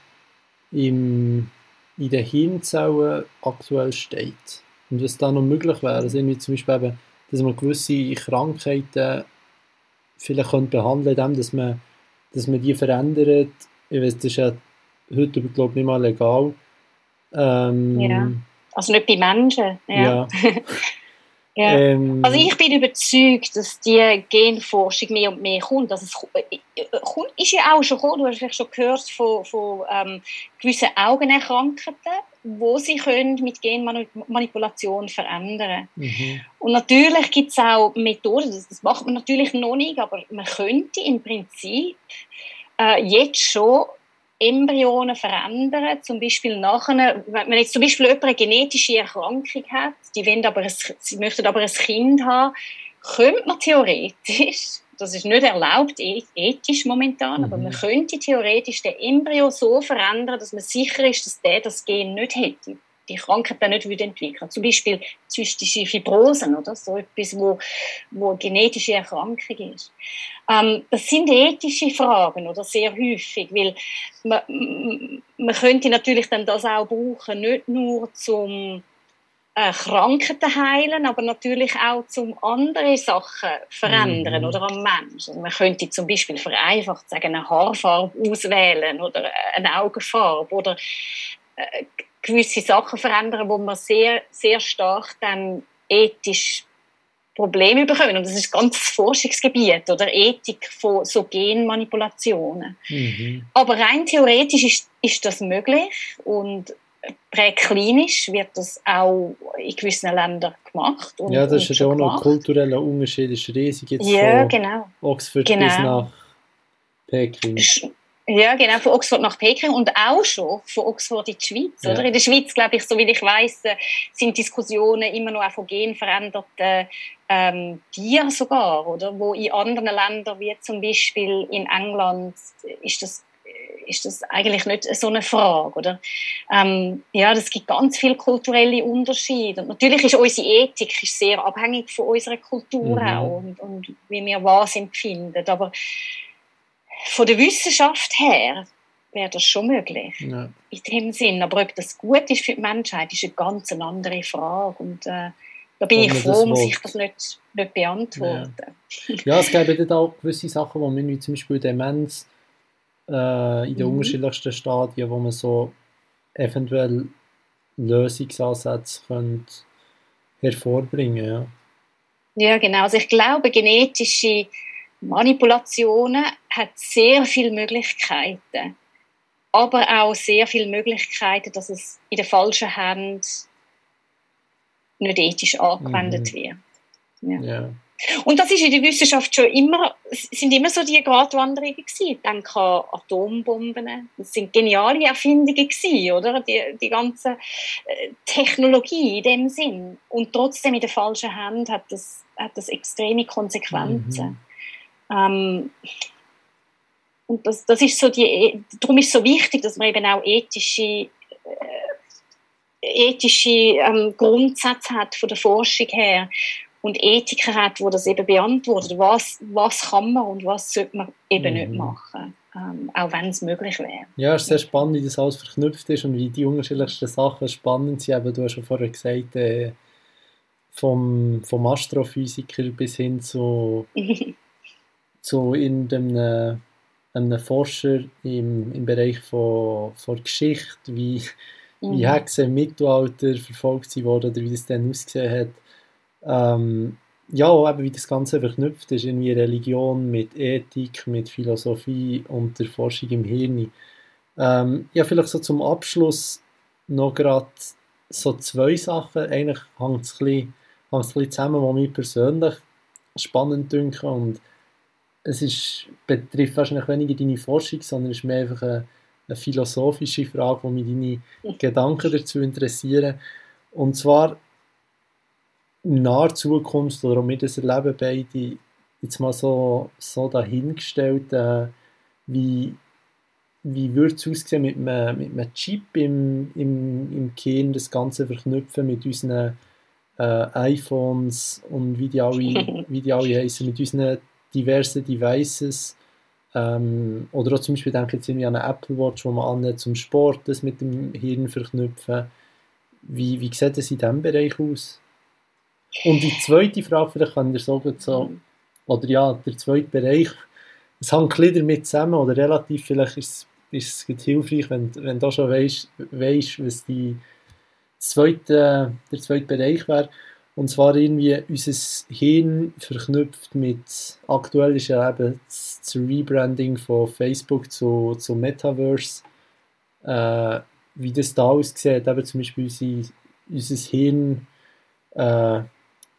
[0.73, 1.51] im
[1.99, 4.63] in den Hirnzellen aktuell steht.
[4.91, 6.99] Und was da noch möglich wäre, also irgendwie zum Beispiel eben,
[7.31, 9.25] dass man gewisse Krankheiten
[10.17, 11.81] vielleicht könnte behandeln könnte, dass man,
[12.33, 13.49] dass man die verändert.
[13.91, 14.53] Ich weiß, das ist ja
[15.15, 16.55] heute, glaube ich, nicht mal legal.
[17.33, 18.31] Ähm, ja.
[18.73, 19.79] Also nicht bei Menschen.
[19.89, 20.03] Ja.
[20.03, 20.29] ja.
[21.59, 21.77] Ja.
[21.77, 25.91] Ähm, also ich bin überzeugt, dass die Genforschung mehr und mehr kommt.
[25.91, 29.45] Also es äh, äh, ist ja auch schon gekommen, du hast vielleicht schon gehört von,
[29.45, 30.23] von ähm,
[30.61, 31.99] gewissen Augenerkrankungen,
[32.45, 36.43] wo sie können mit Genmanipulation verändern mhm.
[36.61, 40.45] Und natürlich gibt es auch Methoden, das, das, macht man natürlich noch nicht, aber man
[40.45, 41.97] könnte im Prinzip
[42.81, 43.85] äh, jetzt schon
[44.41, 49.95] Embryonen verändern, zum Beispiel nachher, wenn man jetzt zum Beispiel jemand eine genetische Erkrankung hat,
[50.15, 52.55] die wollen aber ein, sie möchten aber ein Kind haben,
[53.03, 57.45] könnte man theoretisch, das ist nicht erlaubt e-, ethisch momentan, mhm.
[57.45, 61.85] aber man könnte theoretisch den Embryo so verändern, dass man sicher ist, dass der das
[61.85, 62.79] Gen nicht hätte
[63.09, 64.51] die Krankheit dann nicht entwickeln.
[64.51, 67.59] Zum Beispiel zystische Fibrosen oder so etwas, wo,
[68.11, 69.93] wo eine genetische Erkrankung ist.
[70.51, 73.75] Ähm, das sind ethische Fragen oder sehr häufig, weil
[74.25, 78.83] man, man könnte natürlich dann das auch brauchen, nicht nur zum
[79.59, 84.49] äh, Krankheiten heilen, aber natürlich auch zum andere Sachen verändern mhm.
[84.49, 85.33] oder am Menschen.
[85.33, 90.77] Also man könnte zum Beispiel vereinfacht sagen, eine Haarfarbe auswählen oder eine Augenfarbe oder
[91.57, 91.85] äh,
[92.33, 96.65] gewisse Sachen verändern, wo man sehr, sehr stark dann ethisch
[97.39, 98.17] Probleme bekommen.
[98.17, 102.77] Und das ist ein ganzes Forschungsgebiet oder Ethik von so Genmanipulationen.
[102.89, 103.45] Mhm.
[103.55, 106.75] Aber rein theoretisch ist, ist das möglich und
[107.31, 111.15] präklinisch wird das auch in gewissen Ländern gemacht.
[111.21, 114.89] Und, ja, das ist ja auch noch kultureller Unterschied, ist riesig jetzt ja, genau.
[115.01, 115.65] Oxford genau.
[115.65, 116.09] bis nach
[117.07, 117.57] Peking.
[118.31, 121.83] Ja, genau, von Oxford nach Peking und auch schon von Oxford in die Schweiz.
[121.83, 121.93] Ja.
[121.93, 122.05] Oder?
[122.05, 123.77] In der Schweiz, glaube ich, so wie ich weiß, äh,
[124.13, 126.89] sind Diskussionen immer noch auch von genveränderten
[127.27, 129.19] ähm, Tieren sogar, oder?
[129.19, 132.35] Wo in anderen Ländern, wie zum Beispiel in England,
[132.83, 133.25] ist das
[133.87, 136.01] ist das eigentlich nicht so eine Frage, oder?
[136.53, 139.63] Ähm, ja, es gibt ganz viele kulturelle Unterschiede.
[139.63, 143.09] Und natürlich ist unsere Ethik ist sehr abhängig von unserer Kultur mhm.
[143.09, 145.43] auch und, und wie wir was empfinden.
[145.49, 145.73] Aber
[147.07, 148.67] von der Wissenschaft her
[149.13, 150.15] wäre das schon möglich.
[150.21, 150.49] Ja.
[150.71, 151.43] In dem Sinn.
[151.43, 154.77] Aber ob das gut ist für die Menschheit, ist eine ganz andere Frage.
[154.79, 155.31] Und äh,
[155.79, 158.75] da bin ich froh, muss ich das nicht, nicht beantworten.
[159.07, 159.15] Ja.
[159.25, 162.27] ja, es gibt auch gewisse Sachen, wo man wie zum Beispiel Demenz
[163.09, 163.93] äh, in den mhm.
[163.93, 165.73] unterschiedlichsten Stadien, wo man so
[166.35, 167.07] eventuell
[167.77, 169.53] Lösungsansätze könnte
[170.41, 171.47] hervorbringen ja.
[172.37, 172.83] ja, genau.
[172.83, 174.47] Also ich glaube, genetische
[175.01, 178.77] Manipulationen hat sehr viele Möglichkeiten,
[179.53, 183.27] aber auch sehr viele Möglichkeiten, dass es in der falschen Hand
[184.99, 186.37] nicht ethisch angewendet mhm.
[186.37, 186.57] wird.
[187.21, 187.41] Ja.
[187.41, 187.71] ja.
[188.25, 192.21] Und das ist in der Wissenschaft schon immer, sind immer so die Gratwanderungen gewesen.
[192.25, 194.09] Denke an Atombomben.
[194.17, 196.41] Das sind geniale Erfindungen gewesen, oder?
[196.41, 197.31] Die, die ganze
[197.87, 199.99] äh, Technologie in dem Sinn.
[200.09, 204.27] Und trotzdem in der falschen Hand hat das, hat das extreme Konsequenzen.
[204.27, 204.48] Mhm.
[205.11, 205.71] Ähm,
[207.27, 210.23] und das, das ist so die, darum ist es so wichtig, dass man eben auch
[210.25, 211.09] ethische, äh,
[212.81, 216.29] ethische ähm, Grundsätze hat von der Forschung her
[216.81, 221.13] und Ethiker hat, wo das eben beantwortet, was, was kann man und was sollte man
[221.29, 221.61] eben mhm.
[221.61, 224.07] nicht machen, ähm, auch wenn es möglich wäre.
[224.17, 227.49] Ja, es ist sehr spannend, wie das alles verknüpft ist und wie die unterschiedlichsten Sachen
[227.49, 228.17] spannend sind.
[228.17, 229.73] Eben, du hast schon vorher gesagt, äh,
[230.71, 233.87] vom, vom Astrophysiker bis hin zu,
[235.29, 241.23] zu einem Forscher im, im Bereich von, von Geschichte, wie,
[241.81, 241.93] mhm.
[241.93, 245.49] wie Hexen im Mittelalter verfolgt wurden oder wie das dann ausgesehen hat
[246.23, 246.97] ähm,
[247.31, 252.67] ja, eben wie das Ganze verknüpft ist, irgendwie Religion mit Ethik, mit Philosophie und der
[252.67, 253.73] Forschung im Hirn.
[254.39, 256.43] Ähm, ja, vielleicht so zum Abschluss
[256.87, 257.49] noch gerade
[258.09, 259.23] so zwei Sachen.
[259.31, 260.55] Eigentlich hängt es ein, bisschen,
[260.91, 262.55] ein bisschen zusammen, die mich persönlich
[263.17, 264.41] spannend dünken und
[265.25, 268.89] es ist, betrifft wahrscheinlich weniger deine Forschung, sondern es ist mehr einfach eine,
[269.29, 273.19] eine philosophische Frage, wo mich deine Gedanken dazu interessieren.
[273.73, 274.37] Und zwar
[275.83, 278.59] in naher Zukunft oder auch wir das erleben beide
[279.01, 281.69] jetzt mal so, so dahingestellt, äh,
[282.27, 282.75] wie,
[283.63, 288.27] wie würde es aussehen mit einem, mit einem Chip im, im, im Gehirn, das Ganze
[288.27, 289.57] verknüpfen mit unseren
[290.19, 294.19] äh, iPhones und wie die alle, wie die alle heißen, mit unseren
[294.55, 295.97] diversen Devices.
[296.55, 299.79] Ähm, oder auch zum Beispiel denke ich jetzt an eine Apple Watch, wo man an
[299.79, 302.31] zum Sport das mit dem Hirn verknüpfen.
[303.03, 305.01] Wie, wie sieht das in diesem Bereich aus?
[306.05, 308.31] Und die zweite Frage, vielleicht kann ihr sagen, so,
[308.87, 310.31] oder ja, der zweite Bereich,
[311.01, 315.31] es hängt ein damit zusammen, oder relativ, vielleicht ist, ist es hilfreich, wenn, wenn du
[315.31, 317.17] schon weißt, weißt was die
[317.99, 320.09] zweite, der zweite Bereich wäre.
[320.59, 327.71] Und zwar irgendwie unser Hirn verknüpft mit, aktuell ist ja eben das Rebranding von Facebook
[327.71, 329.23] zu, zu Metaverse,
[330.03, 330.59] äh,
[330.97, 333.13] wie das da aussieht, eben zum Beispiel unser,
[333.49, 334.49] unser Hirn
[335.13, 335.61] äh,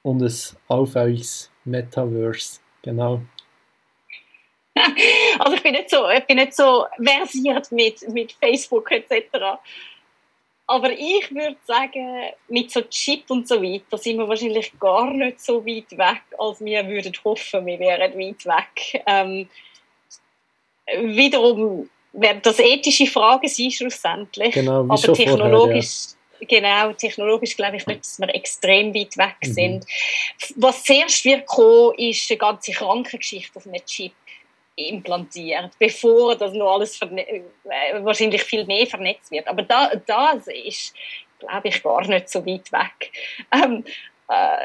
[0.04, 0.34] und ein
[0.70, 2.62] allfälliges Metaverse.
[2.82, 3.22] Genau.
[5.38, 9.60] Also ich bin nicht so, ich bin nicht so versiert mit, mit Facebook etc.
[10.70, 15.42] Aber ich würde sagen, mit so Chip und so weiter sind wir wahrscheinlich gar nicht
[15.42, 19.04] so weit weg, als wir würden hoffen, wir wären weit weg.
[19.08, 19.50] Ähm,
[21.16, 27.78] wiederum werden das ethische Fragen sein schlussendlich, genau, aber technologisch vorher, ja Genau, technologisch glaube
[27.78, 29.54] ich nicht, dass wir extrem weit weg mhm.
[29.54, 29.86] sind.
[29.86, 30.54] Mhm.
[30.58, 34.14] Was zuerst wird kommen, ist eine ganze Krankengeschichte auf einem Chip
[34.88, 37.42] implantiert, bevor das noch alles äh,
[38.02, 39.48] wahrscheinlich viel mehr vernetzt wird.
[39.48, 40.96] Aber da, das ist,
[41.40, 43.12] glaube ich, gar nicht so weit weg.
[43.54, 43.84] Ähm,
[44.30, 44.58] äh,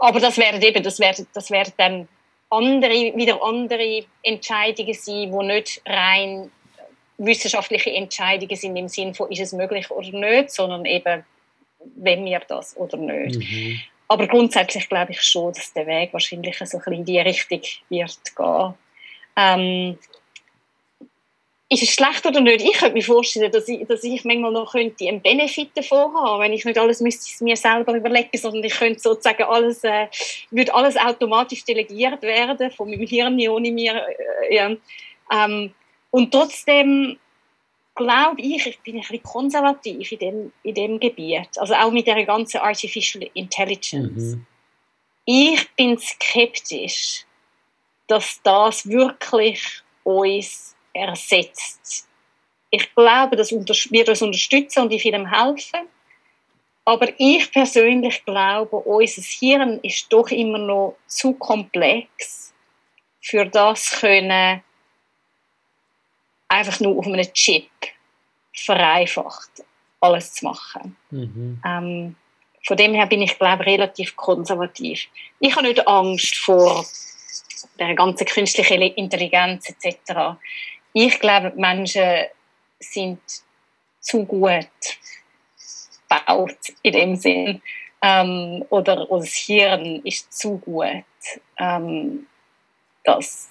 [0.00, 2.08] aber das wären eben, das wären, das wären dann
[2.50, 6.50] andere, wieder andere Entscheidungen sein, die nicht rein
[7.18, 11.24] wissenschaftliche Entscheidungen sind im Sinne von, ist es möglich oder nicht, sondern eben,
[11.96, 13.38] wenn wir das oder nicht.
[13.38, 13.80] Mhm.
[14.08, 18.18] Aber grundsätzlich glaube ich schon, dass der Weg wahrscheinlich so ein in die Richtung wird
[18.34, 18.74] gehen.
[19.36, 19.98] Ähm,
[21.70, 22.62] ist es schlecht oder nicht?
[22.62, 26.40] Ich könnte mir vorstellen, dass ich, dass ich manchmal noch könnte einen Benefit davon haben,
[26.40, 30.06] wenn ich nicht alles müsste mir selber überlegen, sondern ich könnte sozusagen alles, äh,
[30.50, 34.02] würde alles automatisch delegiert werden von meinem Hirn ohne mir.
[34.48, 34.76] Äh, ja.
[35.30, 35.74] ähm,
[36.10, 37.18] und trotzdem
[37.98, 42.06] glaube ich, ich bin ein bisschen konservativ in dem, in dem Gebiet, also auch mit
[42.06, 44.36] der ganzen Artificial Intelligence.
[44.36, 44.46] Mhm.
[45.24, 47.26] Ich bin skeptisch,
[48.06, 49.60] dass das wirklich
[50.04, 52.08] uns ersetzt.
[52.70, 55.88] Ich glaube, das wird uns unterstützen und in vielem helfen.
[56.84, 62.54] Aber ich persönlich glaube, unser Hirn ist doch immer noch zu komplex,
[63.20, 64.62] für das können
[66.48, 67.70] einfach nur auf einem Chip
[68.54, 69.50] vereinfacht
[70.00, 70.96] alles zu machen.
[71.10, 71.62] Mhm.
[71.64, 72.16] Ähm,
[72.66, 75.06] von dem her bin ich, glaube relativ konservativ.
[75.40, 76.84] Ich habe nicht Angst vor
[77.78, 80.38] der ganzen künstlichen Intelligenz etc.
[80.92, 82.24] Ich glaube, Menschen
[82.78, 83.20] sind
[84.00, 84.68] zu gut
[86.08, 87.62] gebaut in dem Sinn.
[88.00, 91.04] Ähm, oder unser Hirn ist zu gut,
[91.58, 92.26] ähm,
[93.04, 93.50] dass,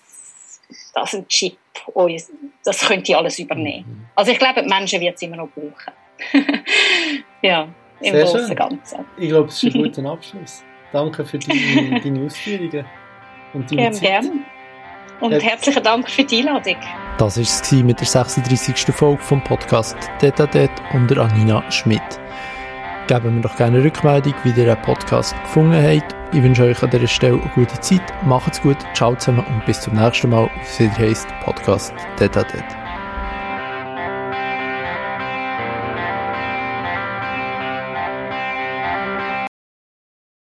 [0.93, 1.57] dass ein Chip
[1.93, 2.31] uns,
[2.63, 3.85] das könnte alles übernehmen.
[3.87, 4.05] Mhm.
[4.15, 5.93] Also ich glaube, die Menschen wird es immer noch brauchen.
[7.41, 7.67] ja,
[8.01, 9.05] im Sehr Großen und Ganzen.
[9.17, 10.63] Ich glaube, es ist ein guter Abschluss.
[10.91, 12.85] Danke für deine, deine Ausführungen
[13.53, 14.01] und deine Gern, Zeit.
[14.03, 14.45] Gern.
[15.19, 16.75] Und herzlichen Dank für die Einladung.
[17.17, 18.93] Das war es mit der 36.
[18.95, 22.01] Folge vom Podcast Deta Det unter Anina Schmidt.
[23.07, 26.16] Geben wir doch gerne eine Rückmeldung, wie ihr den Podcast gefunden habt.
[26.33, 28.01] Ich wünsche euch an dieser Stelle eine gute Zeit.
[28.25, 30.49] Macht's gut, ciao zusammen und bis zum nächsten Mal.
[30.77, 32.86] Wieder heisst Podcast Det.